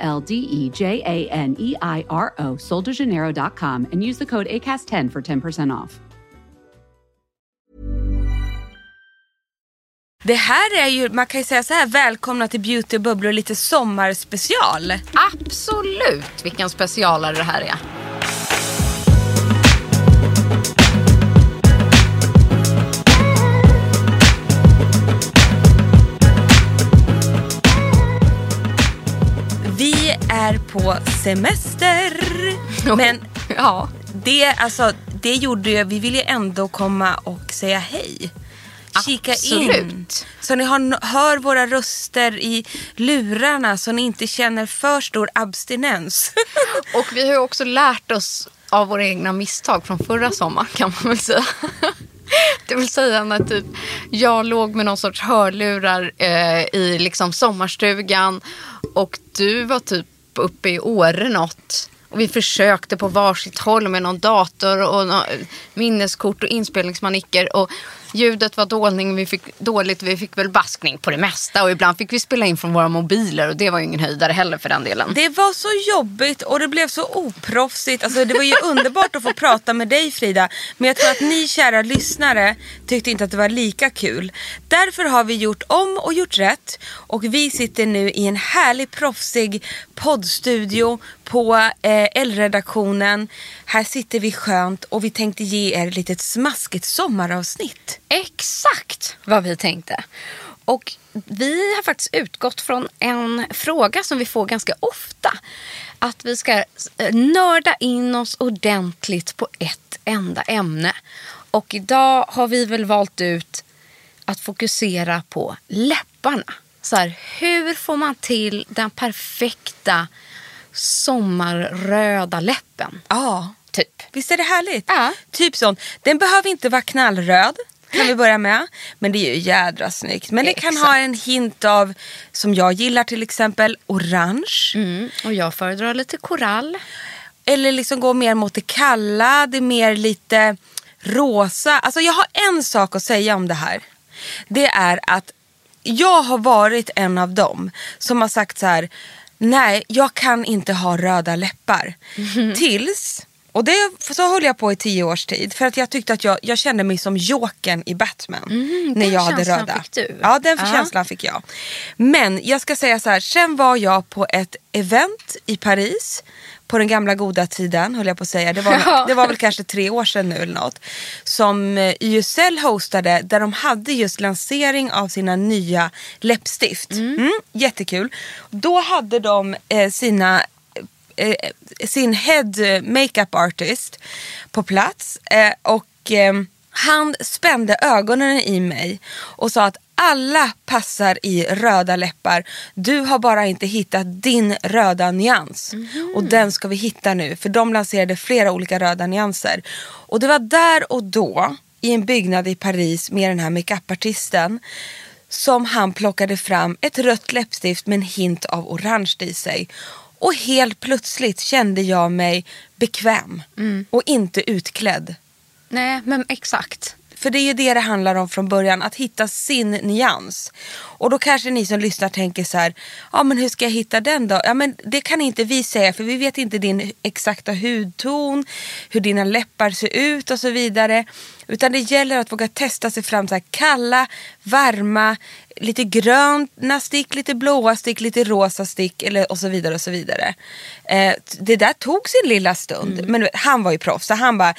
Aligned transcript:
L 0.00 0.20
D 0.20 0.34
E 0.34 0.70
J 0.74 1.02
A 1.04 1.28
N 1.30 1.56
E 1.58 1.74
I 1.82 2.04
R 2.08 2.34
O, 2.38 2.56
soldejaneiro.com, 2.56 3.86
and 3.92 4.02
use 4.02 4.18
the 4.18 4.26
code 4.26 4.48
ACAST10 4.48 5.12
for 5.12 5.22
10% 5.22 5.84
off. 5.84 6.00
Det 10.24 10.34
här 10.34 10.82
är 10.82 10.88
ju, 10.88 11.08
man 11.08 11.26
kan 11.26 11.40
ju 11.40 11.44
säga 11.44 11.62
så 11.62 11.74
här, 11.74 11.86
välkomna 11.86 12.48
till 12.48 12.60
Beauty 12.60 12.96
och 12.96 13.02
bubblor 13.02 13.32
lite 13.32 13.56
sommarspecial. 13.56 14.92
Absolut 15.32 16.44
vilken 16.44 16.70
specialare 16.70 17.36
det 17.36 17.42
här 17.42 17.60
är. 17.60 17.99
Är 30.40 30.58
på 30.58 30.96
semester. 31.24 32.12
Men 32.96 33.24
Ja. 33.56 33.88
det, 34.24 34.46
alltså, 34.46 34.92
det 35.22 35.34
gjorde 35.34 35.70
ju, 35.70 35.84
vi 35.84 35.98
ville 35.98 36.18
ju 36.18 36.24
ändå 36.24 36.68
komma 36.68 37.14
och 37.14 37.52
säga 37.52 37.78
hej. 37.78 38.30
Kika 39.06 39.30
in. 39.34 39.70
Absolut. 39.70 40.26
Så 40.40 40.54
ni 40.54 40.64
har, 40.64 41.06
hör 41.06 41.38
våra 41.38 41.66
röster 41.66 42.38
i 42.38 42.64
lurarna 42.96 43.76
så 43.76 43.92
ni 43.92 44.02
inte 44.02 44.26
känner 44.26 44.66
för 44.66 45.00
stor 45.00 45.28
abstinens. 45.34 46.32
Och 46.94 47.06
vi 47.12 47.26
har 47.26 47.32
ju 47.32 47.38
också 47.38 47.64
lärt 47.64 48.10
oss 48.10 48.48
av 48.70 48.88
våra 48.88 49.04
egna 49.04 49.32
misstag 49.32 49.86
från 49.86 49.98
förra 49.98 50.30
sommaren 50.30 50.68
kan 50.74 50.92
man 51.00 51.08
väl 51.10 51.18
säga. 51.18 51.44
Det 52.68 52.74
vill 52.74 52.88
säga 52.88 53.24
när 53.24 53.38
typ 53.38 53.64
jag 54.10 54.46
låg 54.46 54.74
med 54.74 54.86
någon 54.86 54.96
sorts 54.96 55.20
hörlurar 55.20 56.12
eh, 56.18 56.64
i 56.72 56.98
liksom 57.00 57.32
sommarstugan 57.32 58.40
och 58.94 59.18
du 59.36 59.64
var 59.64 59.80
typ 59.80 60.06
uppe 60.38 60.70
i 60.70 60.80
Åre 60.80 61.28
något. 61.28 61.90
Och 62.08 62.20
vi 62.20 62.28
försökte 62.28 62.96
på 62.96 63.08
varsitt 63.08 63.58
håll 63.58 63.88
med 63.88 64.02
någon 64.02 64.18
dator 64.18 64.82
och 64.82 65.24
minneskort 65.74 66.42
och 66.42 66.48
inspelningsmanicker. 66.48 67.56
Och 67.56 67.70
ljudet 68.12 68.56
var 68.56 68.66
dåligt, 68.66 69.16
vi 69.16 69.26
fick, 69.26 69.58
dåligt, 69.58 70.02
vi 70.02 70.16
fick 70.16 70.38
väl 70.38 70.48
baskning 70.48 70.98
på 70.98 71.10
det 71.10 71.16
mesta. 71.16 71.62
Och 71.62 71.70
ibland 71.70 71.98
fick 71.98 72.12
vi 72.12 72.20
spela 72.20 72.46
in 72.46 72.56
från 72.56 72.72
våra 72.72 72.88
mobiler 72.88 73.48
och 73.48 73.56
det 73.56 73.70
var 73.70 73.78
ju 73.78 73.84
ingen 73.84 74.00
höjdare 74.00 74.32
heller 74.32 74.58
för 74.58 74.68
den 74.68 74.84
delen. 74.84 75.12
Det 75.14 75.28
var 75.28 75.52
så 75.52 75.68
jobbigt 75.96 76.42
och 76.42 76.60
det 76.60 76.68
blev 76.68 76.88
så 76.88 77.04
oproffsigt. 77.04 78.04
Alltså, 78.04 78.24
det 78.24 78.34
var 78.34 78.42
ju 78.42 78.54
underbart 78.64 79.16
att 79.16 79.22
få 79.22 79.32
prata 79.32 79.74
med 79.74 79.88
dig 79.88 80.10
Frida. 80.10 80.48
Men 80.76 80.88
jag 80.88 80.96
tror 80.96 81.10
att 81.10 81.20
ni 81.20 81.48
kära 81.48 81.82
lyssnare 81.82 82.56
tyckte 82.86 83.10
inte 83.10 83.24
att 83.24 83.30
det 83.30 83.36
var 83.36 83.48
lika 83.48 83.90
kul. 83.90 84.32
Därför 84.68 85.04
har 85.04 85.24
vi 85.24 85.36
gjort 85.36 85.62
om 85.66 86.00
och 86.02 86.12
gjort 86.12 86.38
rätt. 86.38 86.78
Och 86.92 87.24
vi 87.24 87.50
sitter 87.50 87.86
nu 87.86 88.10
i 88.10 88.26
en 88.26 88.36
härlig 88.36 88.90
proffsig 88.90 89.64
poddstudio 89.94 90.98
på 91.24 91.54
eh, 91.82 92.08
L-redaktionen. 92.14 93.28
Här 93.64 93.84
sitter 93.84 94.20
vi 94.20 94.32
skönt 94.32 94.84
och 94.84 95.04
vi 95.04 95.10
tänkte 95.10 95.44
ge 95.44 95.74
er 95.74 95.88
ett 95.88 95.96
litet 95.96 96.20
smaskigt 96.20 96.84
sommaravsnitt. 96.84 97.99
Exakt 98.12 99.16
vad 99.24 99.42
vi 99.42 99.56
tänkte. 99.56 100.04
Och 100.64 100.92
vi 101.12 101.74
har 101.76 101.82
faktiskt 101.82 102.14
utgått 102.14 102.60
från 102.60 102.88
en 102.98 103.46
fråga 103.50 104.02
som 104.02 104.18
vi 104.18 104.26
får 104.26 104.46
ganska 104.46 104.74
ofta. 104.80 105.32
Att 105.98 106.24
vi 106.24 106.36
ska 106.36 106.52
eh, 106.52 107.14
nörda 107.14 107.74
in 107.80 108.14
oss 108.14 108.36
ordentligt 108.38 109.36
på 109.36 109.48
ett 109.58 109.98
enda 110.04 110.42
ämne. 110.42 110.92
Och 111.50 111.74
idag 111.74 112.24
har 112.28 112.48
vi 112.48 112.64
väl 112.64 112.84
valt 112.84 113.20
ut 113.20 113.64
att 114.24 114.40
fokusera 114.40 115.22
på 115.28 115.56
läpparna. 115.68 116.54
Så 116.82 116.96
här, 116.96 117.18
hur 117.38 117.74
får 117.74 117.96
man 117.96 118.14
till 118.14 118.64
den 118.68 118.90
perfekta 118.90 120.08
sommarröda 120.72 122.40
läppen? 122.40 123.00
Ja, 123.08 123.54
Typ. 123.70 124.02
visst 124.12 124.30
är 124.30 124.36
det 124.36 124.42
härligt? 124.42 124.84
Ja. 124.88 125.12
Typ 125.30 125.56
sån. 125.56 125.76
Den 126.02 126.18
behöver 126.18 126.50
inte 126.50 126.68
vara 126.68 126.82
knallröd. 126.82 127.56
Kan 127.90 128.06
vi 128.06 128.14
börja 128.14 128.38
med. 128.38 128.66
Men 128.98 129.12
det 129.12 129.18
är 129.18 129.34
ju 129.34 129.40
jädra 129.40 129.90
snyggt. 129.90 130.30
Men 130.30 130.44
det 130.44 130.54
kan 130.54 130.68
Exakt. 130.68 130.86
ha 130.86 130.96
en 130.96 131.14
hint 131.14 131.64
av, 131.64 131.94
som 132.32 132.54
jag 132.54 132.72
gillar 132.72 133.04
till 133.04 133.22
exempel, 133.22 133.76
orange. 133.86 134.72
Mm. 134.74 135.10
Och 135.24 135.34
jag 135.34 135.54
föredrar 135.54 135.94
lite 135.94 136.16
korall. 136.16 136.78
Eller 137.44 137.72
liksom 137.72 138.00
gå 138.00 138.14
mer 138.14 138.34
mot 138.34 138.54
det 138.54 138.66
kalla, 138.66 139.46
det 139.46 139.56
är 139.56 139.60
mer 139.60 139.96
lite 139.96 140.56
rosa. 141.00 141.78
Alltså 141.78 142.00
jag 142.00 142.12
har 142.12 142.26
en 142.32 142.62
sak 142.62 142.96
att 142.96 143.02
säga 143.02 143.36
om 143.36 143.48
det 143.48 143.54
här. 143.54 143.80
Det 144.48 144.66
är 144.66 145.00
att 145.02 145.32
jag 145.82 146.22
har 146.22 146.38
varit 146.38 146.90
en 146.96 147.18
av 147.18 147.34
dem 147.34 147.70
som 147.98 148.20
har 148.20 148.28
sagt 148.28 148.58
så 148.58 148.66
här. 148.66 148.88
Nej, 149.38 149.82
jag 149.88 150.14
kan 150.14 150.44
inte 150.44 150.72
ha 150.72 150.96
röda 150.96 151.36
läppar. 151.36 151.94
Tills, 152.56 153.26
och 153.52 153.64
det, 153.64 153.90
så 153.98 154.32
höll 154.32 154.42
jag 154.44 154.58
på 154.58 154.72
i 154.72 154.76
tio 154.76 155.02
års 155.02 155.26
tid. 155.26 155.52
För 155.52 155.66
att 155.66 155.76
jag 155.76 155.90
tyckte 155.90 156.12
att 156.12 156.24
jag, 156.24 156.38
jag 156.42 156.58
kände 156.58 156.84
mig 156.84 156.98
som 156.98 157.16
Jokern 157.16 157.82
i 157.86 157.94
Batman. 157.94 158.40
när 158.94 159.00
den 159.00 159.12
jag 159.12 159.20
hade 159.20 159.36
känslan 159.36 159.58
röda. 159.60 159.82
fick 159.82 159.92
du. 159.92 160.16
Ja, 160.22 160.38
den 160.38 160.58
Ja. 160.60 160.66
känslan 160.72 161.04
fick 161.04 161.24
jag. 161.24 161.42
Men 161.96 162.40
jag 162.42 162.60
ska 162.60 162.76
säga 162.76 163.00
så 163.00 163.10
här, 163.10 163.20
sen 163.20 163.56
var 163.56 163.76
jag 163.76 164.10
på 164.10 164.26
ett 164.32 164.56
event 164.72 165.36
i 165.46 165.56
Paris. 165.56 166.22
På 166.66 166.78
den 166.78 166.86
gamla 166.86 167.14
goda 167.14 167.46
tiden 167.46 167.94
höll 167.94 168.06
jag 168.06 168.16
på 168.16 168.22
att 168.22 168.28
säga. 168.28 168.52
Det 168.52 168.60
var, 168.60 169.06
det 169.08 169.14
var 169.14 169.26
väl 169.28 169.36
kanske 169.36 169.64
tre 169.64 169.90
år 169.90 170.04
sedan 170.04 170.28
nu 170.28 170.36
eller 170.36 170.54
något. 170.54 170.80
Som 171.24 171.78
eh, 171.78 171.94
YSL 172.00 172.58
hostade 172.58 173.20
där 173.24 173.40
de 173.40 173.52
hade 173.52 173.92
just 173.92 174.20
lansering 174.20 174.92
av 174.92 175.08
sina 175.08 175.36
nya 175.36 175.90
läppstift. 176.20 176.92
Mm, 176.92 177.32
jättekul. 177.52 178.12
Då 178.50 178.80
hade 178.80 179.18
de 179.18 179.56
eh, 179.68 179.90
sina 179.90 180.42
eh, 181.20 181.86
sin 181.86 182.12
head 182.12 182.52
makeup 182.82 183.34
artist 183.34 183.98
på 184.50 184.62
plats. 184.62 185.18
Eh, 185.24 185.52
och 185.62 186.12
eh, 186.12 186.32
han 186.70 187.14
spände 187.20 187.76
ögonen 187.82 188.40
i 188.40 188.60
mig 188.60 189.00
och 189.12 189.52
sa 189.52 189.64
att 189.64 189.76
alla 189.94 190.52
passar 190.66 191.18
i 191.22 191.44
röda 191.44 191.96
läppar. 191.96 192.44
Du 192.74 193.00
har 193.00 193.18
bara 193.18 193.46
inte 193.46 193.66
hittat 193.66 194.22
din 194.22 194.56
röda 194.62 195.10
nyans. 195.10 195.74
Och 196.14 196.24
den 196.24 196.52
ska 196.52 196.68
vi 196.68 196.76
hitta 196.76 197.14
nu. 197.14 197.36
För 197.36 197.48
de 197.48 197.72
lanserade 197.72 198.16
flera 198.16 198.52
olika 198.52 198.78
röda 198.78 199.06
nyanser. 199.06 199.62
Och 199.82 200.20
det 200.20 200.26
var 200.26 200.38
där 200.38 200.92
och 200.92 201.04
då 201.04 201.56
i 201.80 201.92
en 201.92 202.04
byggnad 202.04 202.48
i 202.48 202.54
Paris 202.54 203.10
med 203.10 203.30
den 203.30 203.38
här 203.38 203.50
makeupartisten 203.50 204.60
som 205.28 205.64
han 205.64 205.92
plockade 205.92 206.36
fram 206.36 206.76
ett 206.80 206.98
rött 206.98 207.32
läppstift 207.32 207.86
med 207.86 207.96
en 207.96 208.02
hint 208.02 208.44
av 208.44 208.68
orange 208.68 209.16
i 209.18 209.34
sig. 209.34 209.68
Och 210.20 210.34
helt 210.34 210.80
plötsligt 210.80 211.40
kände 211.40 211.82
jag 211.82 212.12
mig 212.12 212.44
bekväm 212.76 213.42
och 213.90 214.02
inte 214.06 214.50
utklädd. 214.50 215.14
Nej, 215.68 216.00
men 216.04 216.24
exakt. 216.28 216.96
För 217.14 217.30
det 217.30 217.38
är 217.38 217.42
ju 217.42 217.52
det 217.52 217.74
det 217.74 217.80
handlar 217.80 218.14
om 218.14 218.28
från 218.28 218.48
början, 218.48 218.82
att 218.82 218.94
hitta 218.94 219.28
sin 219.28 219.70
nyans. 219.70 220.52
Och 220.72 221.10
då 221.10 221.18
kanske 221.18 221.50
ni 221.50 221.66
som 221.66 221.80
lyssnar 221.80 222.08
tänker 222.08 222.44
så 222.44 222.58
här, 222.58 222.74
ja 223.12 223.22
men 223.22 223.38
hur 223.38 223.48
ska 223.48 223.64
jag 223.64 223.72
hitta 223.72 224.00
den 224.00 224.28
då? 224.28 224.40
Ja 224.44 224.54
men 224.54 224.74
det 224.84 225.00
kan 225.00 225.20
inte 225.20 225.44
vi 225.44 225.62
säga 225.62 225.92
för 225.92 226.04
vi 226.04 226.16
vet 226.16 226.38
inte 226.38 226.58
din 226.58 226.92
exakta 227.02 227.52
hudton, 227.52 228.44
hur 228.88 229.00
dina 229.00 229.24
läppar 229.24 229.70
ser 229.70 229.96
ut 229.96 230.30
och 230.30 230.40
så 230.40 230.50
vidare. 230.50 231.04
Utan 231.50 231.72
det 231.72 231.78
gäller 231.78 232.18
att 232.18 232.32
våga 232.32 232.48
testa 232.48 232.90
sig 232.90 233.02
fram 233.02 233.28
så 233.28 233.40
kalla, 233.50 234.06
varma, 234.42 235.16
lite 235.56 235.84
gröna 235.84 236.80
stick, 236.80 237.14
lite 237.14 237.34
blåa 237.34 237.76
stick, 237.76 238.00
lite 238.00 238.24
rosa 238.24 238.66
stick 238.66 239.02
eller, 239.02 239.32
och 239.32 239.38
så 239.38 239.48
vidare. 239.48 239.74
och 239.74 239.80
så 239.80 239.90
vidare. 239.90 240.34
Eh, 240.84 241.14
det 241.38 241.56
där 241.56 241.72
tog 241.72 242.08
sin 242.08 242.28
lilla 242.28 242.54
stund. 242.54 243.08
Men 243.08 243.20
du 243.20 243.24
vet, 243.24 243.36
han 243.36 243.62
var 243.62 243.72
ju 243.72 243.78
proffs 243.78 244.06
så 244.06 244.14
han 244.14 244.38
bara 244.38 244.54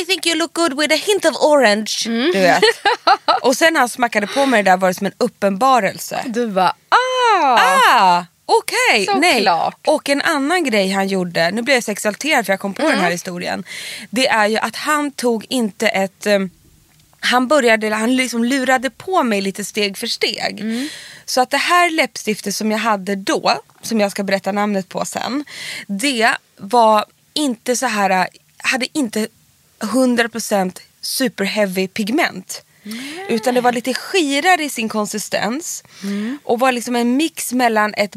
I 0.00 0.04
think 0.06 0.26
you 0.26 0.36
look 0.36 0.52
good 0.52 0.80
with 0.80 0.94
a 0.94 0.98
hint 1.06 1.24
of 1.24 1.36
orange. 1.36 1.92
Du 2.04 2.32
vet. 2.32 2.62
och 3.42 3.56
sen 3.56 3.72
när 3.72 3.80
han 3.80 3.88
smackade 3.88 4.26
på 4.26 4.46
mig 4.46 4.62
det 4.62 4.70
där 4.70 4.76
var 4.76 4.88
det 4.88 4.94
som 4.94 5.06
en 5.06 5.12
uppenbarelse. 5.18 6.24
Du 6.26 6.46
bara, 6.46 6.74
ah! 6.88 7.58
Ah, 7.94 8.24
okej. 8.58 9.08
Nej. 9.20 9.34
Såklart. 9.34 9.86
Och 9.88 10.08
en 10.08 10.22
annan 10.22 10.64
grej 10.64 10.90
han 10.90 11.08
gjorde, 11.08 11.50
nu 11.50 11.62
blev 11.62 11.74
jag 11.74 11.84
så 11.84 11.90
exalterad 11.90 12.46
för 12.46 12.52
jag 12.52 12.60
kom 12.60 12.74
på 12.74 12.82
den 12.82 12.90
Mm. 12.90 13.04
här 13.04 13.10
historien. 13.10 13.64
Det 14.10 14.28
är 14.28 14.46
ju 14.48 14.56
att 14.56 14.76
han 14.76 15.10
tog 15.10 15.46
inte 15.48 15.88
ett, 15.88 16.26
eh, 16.26 16.38
han 17.20 17.48
började, 17.48 17.94
han 17.94 18.16
liksom 18.16 18.44
lurade 18.44 18.90
på 18.90 19.22
mig 19.22 19.40
lite 19.40 19.64
steg 19.64 19.98
för 19.98 20.06
steg. 20.06 20.64
Så 21.24 21.40
att 21.40 21.50
det 21.50 21.56
här 21.56 21.90
läppstiftet 21.90 22.54
som 22.54 22.70
jag 22.70 22.78
hade 22.78 23.14
då, 23.16 23.52
som 23.82 24.00
jag 24.00 24.10
ska 24.10 24.22
berätta 24.22 24.52
namnet 24.52 24.88
på 24.88 25.04
sen. 25.04 25.44
Det 25.86 26.34
var 26.56 27.04
inte 27.34 27.76
så 27.76 27.86
här, 27.86 28.28
hade 28.58 28.86
inte 28.98 29.28
100% 29.80 30.78
super 31.00 31.44
heavy 31.44 31.88
pigment. 31.88 32.62
Utan 33.28 33.54
det 33.54 33.60
var 33.60 33.72
lite 33.72 33.94
skirare 33.94 34.64
i 34.64 34.70
sin 34.70 34.88
konsistens. 34.88 35.84
Och 36.44 36.58
var 36.60 36.72
liksom 36.72 36.96
en 36.96 37.16
mix 37.16 37.52
mellan 37.52 37.94
ett 37.94 38.14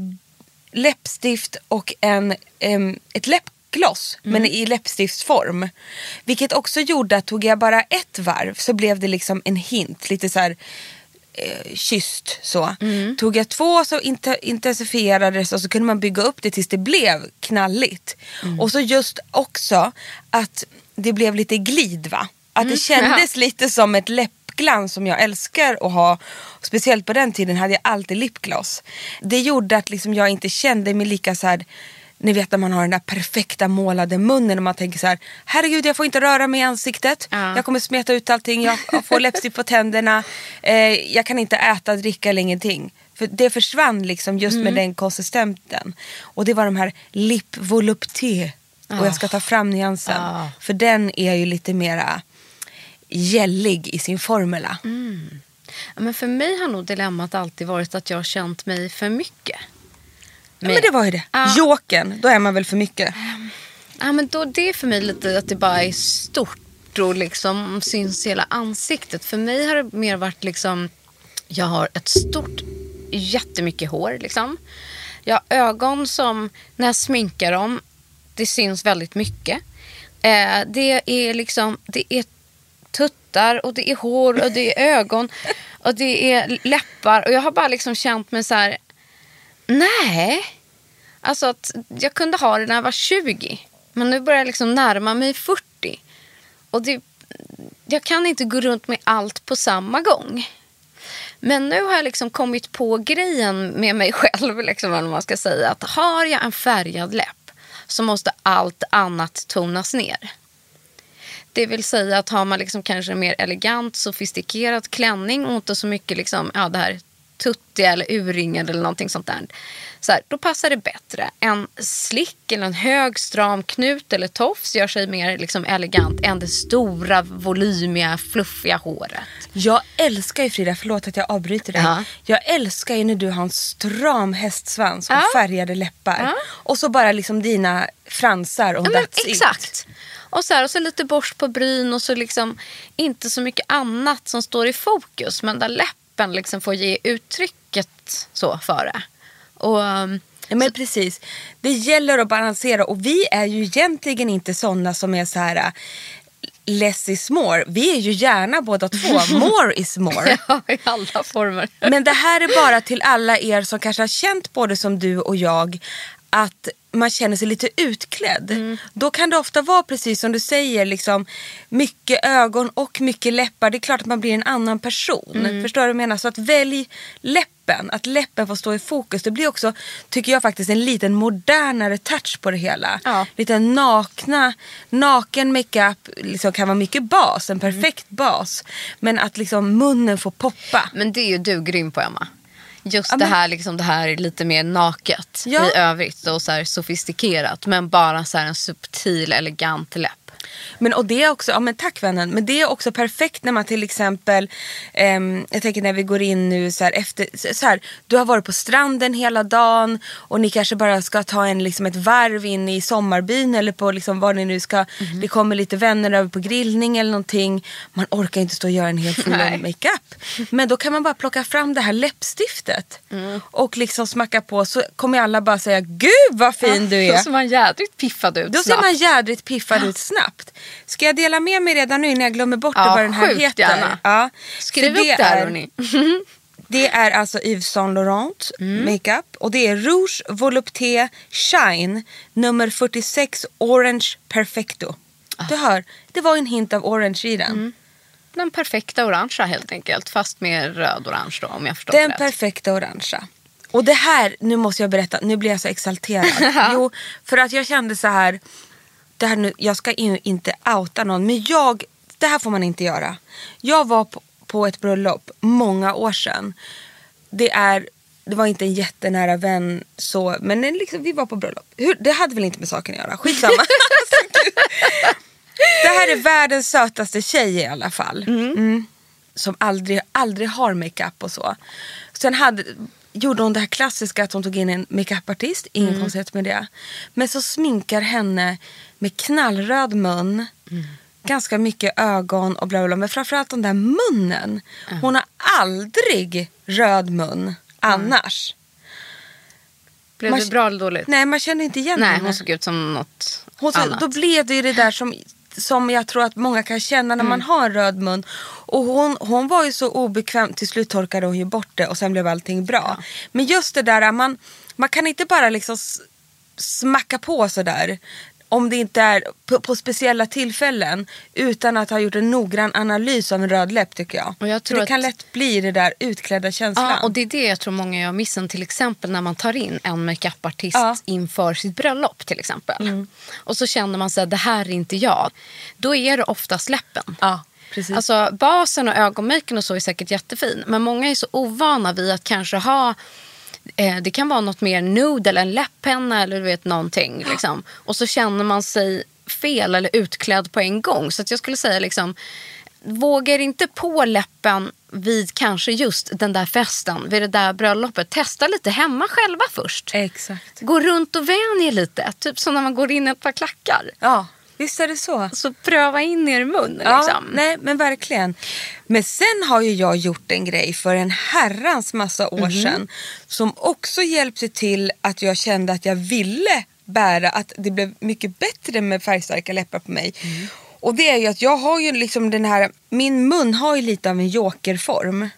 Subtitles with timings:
[0.73, 4.17] läppstift och en, em, ett läppgloss.
[4.23, 5.69] Men i läppstiftsform.
[6.25, 10.09] Vilket också gjorde att tog jag bara ett varv så blev det liksom en hint.
[10.09, 10.55] Lite så här
[11.33, 12.75] eh, kysst så.
[13.17, 16.77] Tog jag två så inte, intensifierades och så kunde man bygga upp det tills det
[16.77, 18.15] blev knalligt.
[18.59, 19.91] Och så just också
[20.29, 20.63] att
[20.95, 22.27] det blev lite glid va.
[22.53, 24.09] Att det kändes lite som ett
[24.53, 26.17] läppglans som jag älskar att ha.
[26.61, 28.83] Speciellt på den tiden hade jag alltid lipgloss.
[29.21, 31.65] Det gjorde att liksom jag inte kände mig lika så här.
[32.17, 35.19] Ni vet när man har den där perfekta målade munnen och man tänker så här.
[35.45, 37.27] Herregud jag får inte röra mig i ansiktet.
[37.31, 37.55] Ja.
[37.55, 38.63] Jag kommer smeta ut allting.
[38.63, 40.23] Jag jag får läppstift på tänderna.
[40.61, 42.91] Eh, jag kan inte äta, dricka eller ingenting.
[43.15, 45.93] För det försvann liksom just med den konsistensen.
[46.21, 48.51] Och det var de här lip volupté.
[48.87, 50.21] Och jag ska ta fram nyansen.
[50.21, 50.47] Ah.
[50.59, 52.21] För den är ju lite mera
[53.13, 54.77] gällig i sin formula.
[55.95, 59.09] Ja, men för mig har nog dilemmat alltid varit att jag har känt mig för
[59.09, 59.59] mycket.
[60.59, 61.23] Ja, men det var ju det.
[61.31, 61.53] Ja.
[61.57, 63.15] Jokern, då är man väl för mycket.
[63.99, 67.81] Ja, men då, det är för mig lite att det bara är stort och liksom
[67.81, 69.25] syns i hela ansiktet.
[69.25, 70.89] För mig har det mer varit liksom,
[71.47, 72.61] jag har ett stort,
[73.11, 74.57] jättemycket hår liksom.
[75.23, 77.81] Jag har ögon som, när jag sminkar dem,
[78.33, 79.57] det syns väldigt mycket.
[80.21, 82.23] Eh, det är liksom, det är
[82.93, 85.29] tuttar och det är hår och det är ögon
[85.79, 87.27] och det är läppar.
[87.27, 88.77] Och jag har bara liksom känt mig så här,
[89.67, 90.45] nej.
[91.21, 93.59] Alltså att jag kunde ha det när jag var 20.
[93.93, 95.99] Men nu börjar jag liksom närma mig 40.
[96.69, 97.01] Och det,
[97.85, 100.47] jag kan inte gå runt med allt på samma gång.
[101.39, 105.21] Men nu har jag liksom kommit på grejen med mig själv, liksom, eller vad man
[105.21, 105.69] ska säga.
[105.69, 107.51] Att har jag en färgad läpp
[107.87, 110.31] så måste allt annat tonas ner.
[111.53, 115.75] Det vill säga att har man liksom kanske en mer elegant, sofistikerad klänning och inte
[115.75, 116.99] så mycket liksom, ja, det här
[117.37, 119.47] tuttiga eller urringade eller någonting sånt där.
[119.99, 121.29] Så här, då passar det bättre.
[121.39, 126.39] En slick eller en hög stram knut eller tofs gör sig mer liksom elegant än
[126.39, 129.19] det stora, volymiga, fluffiga håret.
[129.53, 131.81] Jag älskar ju Frida, förlåt att jag avbryter dig.
[131.81, 132.03] Ja.
[132.25, 135.23] Jag älskar ju när du har en stram hästsvans och Ja.
[135.33, 136.19] färgade läppar.
[136.23, 136.35] Ja.
[136.49, 139.87] Och så bara liksom dina fransar och Ja, that's it.
[140.33, 142.57] Och så, här, och så lite borst på bryn och så liksom
[142.95, 145.43] inte så mycket annat som står i fokus.
[145.43, 149.03] Men där läppen liksom får ge uttrycket så för det.
[149.53, 151.21] Och, um, Ja, men precis.
[151.61, 155.55] Det gäller att balansera och vi är ju egentligen inte sådana som är så här
[155.55, 155.71] äh,
[156.65, 157.63] less is more.
[157.67, 159.19] Vi är ju gärna båda två.
[159.37, 160.37] More is more.
[160.47, 161.69] ja, i alla former.
[161.79, 165.19] Men det här är bara till alla er som kanske har känt både som du
[165.19, 165.79] och jag
[166.29, 168.51] att man känner sig lite utklädd.
[168.51, 168.77] Mm.
[168.93, 171.25] Då kan det ofta vara precis som du säger, liksom,
[171.69, 173.69] mycket ögon och mycket läppar.
[173.69, 175.31] Det är klart att man blir en annan person.
[175.35, 175.61] Mm.
[175.63, 176.17] Förstår du vad jag menar?
[176.17, 176.89] Så att välj
[177.21, 179.23] läppen, att läppen får stå i fokus.
[179.23, 179.73] Det blir också,
[180.09, 182.99] tycker jag faktiskt, en liten modernare touch på det hela.
[183.03, 183.25] Ja.
[183.35, 184.53] Lite nakna,
[184.89, 188.15] naken makeup liksom kan vara mycket bas, en perfekt Mm.
[188.15, 188.63] bas.
[188.99, 190.89] Men att liksom munnen får poppa.
[190.93, 192.27] Men det är ju du grym på, Emma.
[192.83, 195.69] Just Ja, det, men- här, liksom, det här är lite mer naket Ja.
[195.69, 197.65] i övrigt och så sofistikerat.
[197.65, 200.22] Men bara så en subtil, elegant läpp.
[200.79, 203.51] Men, och det är också, ja men tack vännen, men det är också perfekt när
[203.51, 204.49] man till exempel,
[204.93, 208.25] ehm, jag tänker när vi går in nu så här efter, så här, du har
[208.25, 212.45] varit på stranden hela dagen och ni kanske bara ska ta en, liksom ett varv
[212.45, 214.85] in i sommarbyn eller på liksom var ni nu ska,
[215.21, 217.65] det kommer lite vänner över på grillning eller någonting.
[217.93, 220.15] Man orkar inte stå och göra en hel full makeup.
[220.49, 222.99] Men då kan man bara plocka fram det här läppstiftet
[223.51, 227.13] och liksom smacka på så kommer alla bara säga gud vad fin du är.
[227.17, 230.42] Då ser man jädrigt piffad ut Då ser man jädrigt piffad ut snabbt.
[230.85, 233.35] Ska jag dela med mig redan nu innan jag glömmer bort Ja, vad den här
[233.35, 233.63] heter?
[233.63, 233.99] gärna.
[234.03, 234.29] Ja.
[234.59, 235.69] Skriv upp det här är, hörni.
[236.67, 238.85] Det är alltså Yves Saint Laurent Mm.
[238.93, 244.95] makeup och det är Rouge Volupté Shine nummer 46 Orange Perfecto.
[245.37, 245.43] Ah.
[245.49, 247.51] Du hör, det var en hint av orange i den.
[247.51, 247.73] Mm.
[248.33, 250.09] Den perfekta orangea helt enkelt.
[250.09, 252.17] Fast med röd-orange då om jag förstått Den rätt.
[252.17, 253.27] perfekta orangea.
[253.71, 256.27] Och det här, nu måste jag berätta, nu blir jag så exalterad.
[256.73, 256.91] jo,
[257.25, 258.39] för att jag kände så här,
[259.17, 261.83] det här nu, jag ska ju inte outa någon, men jag,
[262.17, 263.17] det här får man inte göra.
[263.61, 266.53] Jag var på, på ett bröllop många år sedan.
[267.29, 267.89] Det är,
[268.25, 271.65] det var inte en jättenära vän så, men en liksom, vi var på bröllop.
[271.77, 273.53] Hur, det hade väl inte med saken att göra, skitsamma.
[275.83, 278.23] det här är världens sötaste tjej i alla fall.
[278.27, 278.85] Mm.
[279.35, 281.55] som aldrig, aldrig har makeup och så.
[282.13, 282.63] Sen hade,
[283.13, 286.01] gjorde hon det här klassiska att hon tog in en makeupartist, ingen mm.
[286.01, 286.67] konstigt med det.
[287.13, 288.57] Men så sminkar henne
[289.03, 290.83] med knallröd mun, mm.
[291.23, 292.95] ganska mycket ögon och bla bla.
[292.95, 294.61] Men framförallt den där munnen.
[294.89, 295.01] Mm.
[295.01, 295.25] Hon har
[295.59, 298.55] aldrig röd mun annars.
[300.17, 301.07] Blev man, det bra eller dåligt?
[301.07, 302.23] Nej, man kände inte igen Nej, henne.
[302.23, 303.99] hon såg ut som något hon, annat.
[303.99, 305.13] Då blev det ju det där som,
[305.57, 307.29] som jag tror att många kan känna när mm.
[307.29, 308.23] man har en röd mun.
[308.65, 311.97] Och hon, hon var ju så obekväm, till slut torkade hon ju bort det och
[311.97, 312.95] sen blev allting bra.
[312.97, 313.03] Ja.
[313.31, 314.37] Men just det där, man,
[314.75, 315.77] man kan inte bara liksom
[316.57, 317.99] smacka på sådär
[318.53, 323.31] om det inte är på, på, speciella tillfällen utan att ha gjort en noggrann analys
[323.31, 324.35] av en röd läpp tycker jag.
[324.39, 324.87] Och jag tror det att...
[324.87, 326.89] kan lätt bli det där utklädda känslan.
[326.89, 329.55] Ja, och det är det jag tror många gör missen till exempel när man tar
[329.55, 330.95] in en makeupartist ja.
[331.05, 332.87] inför sitt bröllop till exempel.
[332.87, 333.07] Mm.
[333.33, 335.31] Och så känner man sig det här är inte jag.
[335.77, 337.15] Då är det oftast läppen.
[337.21, 337.43] Ja.
[337.73, 337.95] Precis.
[337.95, 340.63] Alltså basen och ögonmaken och så är säkert jättefin.
[340.67, 342.93] Men många är så ovana vid att kanske ha
[343.75, 347.25] Eh, det kan vara något mer nude eller en läpppenna eller du vet någonting.
[347.29, 347.63] Liksom.
[347.69, 349.03] Och så känner man sig
[349.41, 351.11] fel eller utklädd på en gång.
[351.11, 352.15] Så jag skulle säga liksom,
[352.83, 358.09] vågar inte på läppen vid kanske just den där festen, vid det där bröllopet.
[358.09, 359.91] Testa lite hemma själva först.
[359.93, 360.61] Exakt.
[360.61, 362.13] Gå runt och vänj er lite.
[362.19, 363.91] Typ som när man går in i ett par klackar.
[363.99, 364.27] Ja.
[364.63, 365.29] Visst är det så.
[365.33, 366.81] Så pröva in er mun.
[366.83, 367.29] Ja, liksom.
[367.33, 368.35] nej, men verkligen.
[368.87, 372.51] Men sen har ju jag gjort en grej för en herrans massa år mm.
[372.51, 372.87] sedan.
[373.27, 377.29] Som också hjälpte till att jag kände att jag ville bära.
[377.29, 380.13] Att det blev mycket bättre med färgstarka läppar på mig.
[380.21, 380.47] Mm.
[380.79, 383.81] Och det är ju att jag har ju liksom den här, min mun har ju
[383.81, 385.29] lite av en jokerform.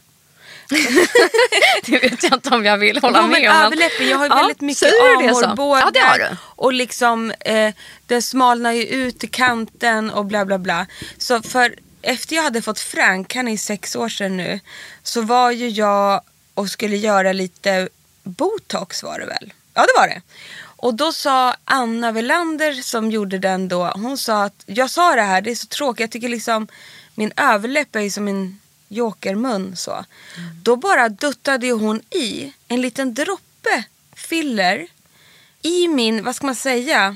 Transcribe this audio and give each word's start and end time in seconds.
det 1.85 1.99
vet 1.99 2.23
jag 2.23 2.33
inte 2.33 2.49
om 2.49 2.65
jag 2.65 2.77
vill 2.77 2.97
hålla 2.97 3.17
ja, 3.17 3.27
med 3.27 3.49
om. 3.49 3.55
Överläppen, 3.55 4.07
jag 4.09 4.17
har 4.17 4.27
ja, 4.29 4.35
väldigt 4.35 4.61
mycket 4.61 4.89
amorrbågar. 5.17 6.19
Ja, 6.19 6.37
och 6.41 6.73
liksom, 6.73 7.31
eh, 7.39 7.73
den 8.07 8.21
smalnar 8.21 8.71
ju 8.71 8.83
ut 8.83 9.23
i 9.23 9.27
kanten 9.27 10.11
och 10.11 10.25
bla 10.25 10.45
bla 10.45 10.57
bla. 10.57 10.85
Så 11.17 11.41
för 11.41 11.75
efter 12.01 12.35
jag 12.35 12.43
hade 12.43 12.61
fått 12.61 12.79
Frank, 12.79 13.35
han 13.35 13.47
är 13.47 13.57
sex 13.57 13.95
år 13.95 14.09
sedan 14.09 14.37
nu, 14.37 14.59
så 15.03 15.21
var 15.21 15.51
ju 15.51 15.69
jag 15.69 16.21
och 16.53 16.69
skulle 16.69 16.97
göra 16.97 17.33
lite 17.33 17.89
botox 18.23 19.03
var 19.03 19.19
det 19.19 19.25
väl? 19.25 19.53
Ja 19.73 19.81
det 19.81 19.99
var 20.01 20.07
det. 20.07 20.21
Och 20.77 20.93
då 20.93 21.11
sa 21.11 21.55
Anna 21.65 22.11
Velander 22.11 22.73
som 22.73 23.11
gjorde 23.11 23.37
den 23.37 23.67
då, 23.67 23.87
hon 23.87 24.17
sa 24.17 24.43
att 24.43 24.63
jag 24.65 24.89
sa 24.89 25.15
det 25.15 25.21
här, 25.21 25.41
det 25.41 25.51
är 25.51 25.55
så 25.55 25.67
tråkigt, 25.67 25.99
jag 25.99 26.11
tycker 26.11 26.29
liksom 26.29 26.67
min 27.15 27.31
överläpp 27.37 27.95
är 27.95 27.99
ju 27.99 28.09
som 28.09 28.27
en 28.27 28.59
jokermun 28.87 29.75
så. 29.75 29.91
Mm. 29.91 30.05
Då 30.63 30.75
bara 30.75 31.09
duttade 31.09 31.71
hon 31.71 32.01
i 32.09 32.53
en 32.67 32.81
liten 32.81 33.13
droppe 33.13 33.83
filler 34.15 34.87
i 35.61 35.87
min, 35.87 36.23
vad 36.23 36.35
ska 36.35 36.45
man 36.45 36.55
säga, 36.55 37.15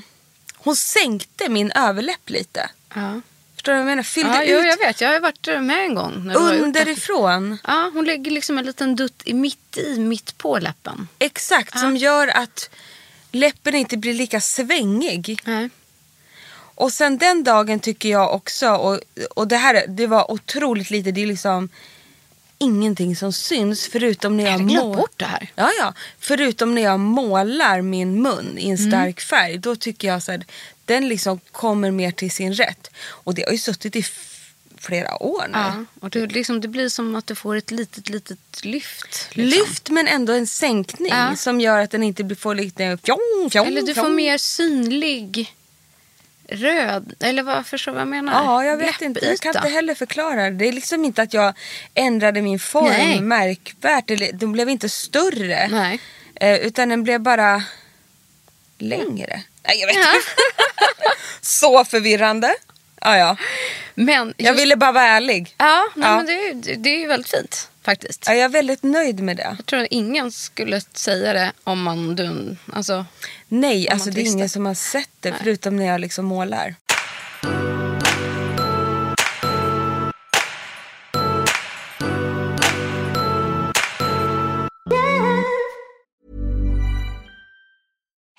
hon 0.56 0.76
sänkte 0.76 1.48
min 1.48 1.72
överläpp 1.72 2.30
lite. 2.30 2.70
Ja. 2.94 3.20
Förstår 3.54 3.72
du 3.72 3.78
vad 3.78 3.80
jag 3.80 3.86
menar? 3.86 4.02
Fyllde 4.02 4.34
ja, 4.34 4.42
ut. 4.42 4.50
Jo, 4.50 4.58
jag 4.58 4.76
vet, 4.76 5.00
jag 5.00 5.12
har 5.12 5.20
varit 5.20 5.46
med 5.46 5.84
en 5.84 5.94
gång. 5.94 6.26
När 6.26 6.62
underifrån. 6.62 7.58
Ja, 7.64 7.90
hon 7.94 8.04
lägger 8.04 8.30
liksom 8.30 8.58
en 8.58 8.66
liten 8.66 8.96
dutt 8.96 9.22
mitt 9.26 9.76
i, 9.76 9.98
mitt 9.98 10.38
på 10.38 10.58
läppen. 10.58 11.08
Exakt, 11.18 11.70
ja. 11.74 11.80
som 11.80 11.96
gör 11.96 12.28
att 12.28 12.70
läppen 13.30 13.74
inte 13.74 13.96
blir 13.96 14.14
lika 14.14 14.40
svängig. 14.40 15.40
Nej. 15.44 15.70
Och 16.80 16.92
sen 16.92 17.18
den 17.18 17.44
dagen 17.44 17.80
tycker 17.80 18.08
jag 18.08 18.34
också, 18.34 18.70
och, 18.70 18.98
och 19.34 19.48
det 19.48 19.56
här 19.56 19.84
det 19.88 20.06
var 20.06 20.30
otroligt 20.30 20.90
lite, 20.90 21.12
det 21.12 21.22
är 21.22 21.26
liksom 21.26 21.68
ingenting 22.58 23.16
som 23.16 23.32
syns 23.32 23.88
förutom 23.88 24.36
när 24.36 24.44
jag, 24.44 24.52
jag 24.52 24.60
målar. 24.60 24.96
bort 24.96 25.14
det 25.16 25.24
här. 25.24 25.50
Ja, 25.54 25.70
ja. 25.78 25.94
Förutom 26.18 26.74
när 26.74 26.82
jag 26.82 27.00
målar 27.00 27.82
min 27.82 28.22
mun 28.22 28.58
i 28.58 28.70
en 28.70 28.76
mm. 28.76 28.90
stark 28.90 29.02
mm. 29.02 29.14
färg. 29.16 29.58
Då 29.58 29.76
tycker 29.76 30.08
jag 30.08 30.16
att 30.16 30.44
den 30.84 31.08
liksom 31.08 31.40
kommer 31.52 31.90
mer 31.90 32.10
till 32.10 32.30
sin 32.30 32.54
rätt. 32.54 32.90
Och 33.00 33.34
det 33.34 33.44
har 33.44 33.52
ju 33.52 33.58
suttit 33.58 33.96
i 33.96 34.04
flera 34.78 35.22
år 35.22 35.44
nu. 35.48 35.58
Ja, 35.58 35.84
och 36.00 36.10
det, 36.10 36.26
liksom, 36.26 36.60
det 36.60 36.68
blir 36.68 36.88
som 36.88 37.16
att 37.16 37.26
du 37.26 37.34
får 37.34 37.56
ett 37.56 37.70
litet, 37.70 38.08
litet 38.08 38.64
lyft. 38.64 39.28
Liksom. 39.30 39.60
Lyft 39.60 39.90
men 39.90 40.08
ändå 40.08 40.32
en 40.32 40.46
sänkning 40.46 41.12
ja. 41.12 41.36
som 41.36 41.60
gör 41.60 41.78
att 41.78 41.90
den 41.90 42.02
inte 42.02 42.36
får 42.36 42.54
lite 42.54 42.98
fjong, 43.04 43.50
fjong, 43.50 43.66
Eller 43.66 43.82
du 43.82 43.94
får 43.94 44.08
mer 44.08 44.38
synlig 44.38 45.54
röd, 46.50 47.14
eller 47.20 47.42
vad 47.42 47.66
förstår 47.66 47.92
vad 47.92 48.00
jag 48.00 48.08
menar? 48.08 48.44
Ja, 48.44 48.64
jag 48.64 48.76
vet 48.76 48.86
Läppyta. 48.86 49.04
inte. 49.04 49.26
Jag 49.26 49.40
kan 49.40 49.56
inte 49.56 49.68
heller 49.68 49.94
förklara 49.94 50.50
det. 50.50 50.68
Är 50.68 50.72
liksom 50.72 51.04
inte 51.04 51.22
att 51.22 51.34
jag 51.34 51.54
ändrade 51.94 52.42
min 52.42 52.58
form 52.58 52.88
Nej. 52.88 53.20
märkvärt. 53.20 54.10
Den 54.34 54.52
blev 54.52 54.68
inte 54.68 54.88
större. 54.88 55.68
Nej. 55.68 56.00
Eh, 56.34 56.56
utan 56.56 56.88
den 56.88 57.02
blev 57.02 57.20
bara 57.20 57.62
längre. 58.78 59.42
Nej, 59.66 59.80
jag 59.80 59.86
vet 59.86 59.96
ja. 59.96 60.14
inte. 60.14 60.26
Så 61.40 61.84
förvirrande. 61.84 62.54
Ja, 63.00 63.16
ja. 63.16 63.36
Men 63.94 64.26
just... 64.26 64.40
Jag 64.40 64.54
ville 64.54 64.76
bara 64.76 64.92
vara 64.92 65.06
ärlig. 65.06 65.54
Ja, 65.58 65.88
nej, 65.94 66.08
ja. 66.08 66.16
Men 66.16 66.26
det, 66.60 66.74
det 66.74 66.90
är 66.90 66.98
ju 66.98 67.06
väldigt 67.06 67.30
fint 67.30 67.69
faktiskt. 67.82 68.24
Ja, 68.26 68.32
jag 68.32 68.44
är 68.44 68.48
väldigt 68.48 68.82
nöjd 68.82 69.20
med 69.20 69.36
det. 69.36 69.56
Jag 69.56 69.66
tror 69.66 69.80
att 69.80 69.86
ingen 69.90 70.32
skulle 70.32 70.80
säga 70.80 71.32
det 71.32 71.52
om 71.64 71.82
man... 71.82 72.16
Du, 72.16 72.56
alltså, 72.72 73.04
Nej, 73.48 73.88
alltså 73.88 74.10
det 74.10 74.20
är 74.20 74.32
ingen 74.32 74.48
som 74.48 74.66
har 74.66 74.74
sett 74.74 75.10
det 75.20 75.30
Nej. 75.30 75.38
förutom 75.42 75.76
när 75.76 75.86
jag 75.86 76.00
liksom 76.00 76.24
målar. 76.24 76.74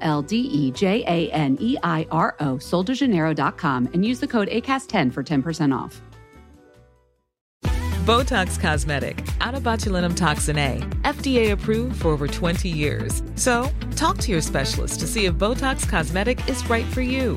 L 0.00 0.22
D 0.22 0.36
E 0.36 0.70
J 0.70 1.04
A 1.06 1.30
N 1.32 1.56
E 1.60 1.76
I 1.82 2.06
R 2.10 2.36
O, 2.40 2.56
soldejaneiro.com, 2.56 3.88
and 3.92 4.04
use 4.04 4.20
the 4.20 4.26
code 4.26 4.48
ACAST10 4.48 5.12
for 5.12 5.22
10% 5.22 5.76
off. 5.76 6.00
Botox 8.06 8.58
Cosmetic, 8.58 9.24
out 9.40 9.54
of 9.54 9.62
botulinum 9.62 10.16
toxin 10.16 10.56
A, 10.56 10.78
FDA 11.02 11.52
approved 11.52 12.00
for 12.00 12.08
over 12.08 12.26
20 12.26 12.68
years. 12.68 13.22
So, 13.36 13.68
talk 13.94 14.18
to 14.18 14.32
your 14.32 14.40
specialist 14.40 15.00
to 15.00 15.06
see 15.06 15.26
if 15.26 15.34
Botox 15.34 15.88
Cosmetic 15.88 16.48
is 16.48 16.68
right 16.68 16.86
for 16.86 17.02
you. 17.02 17.36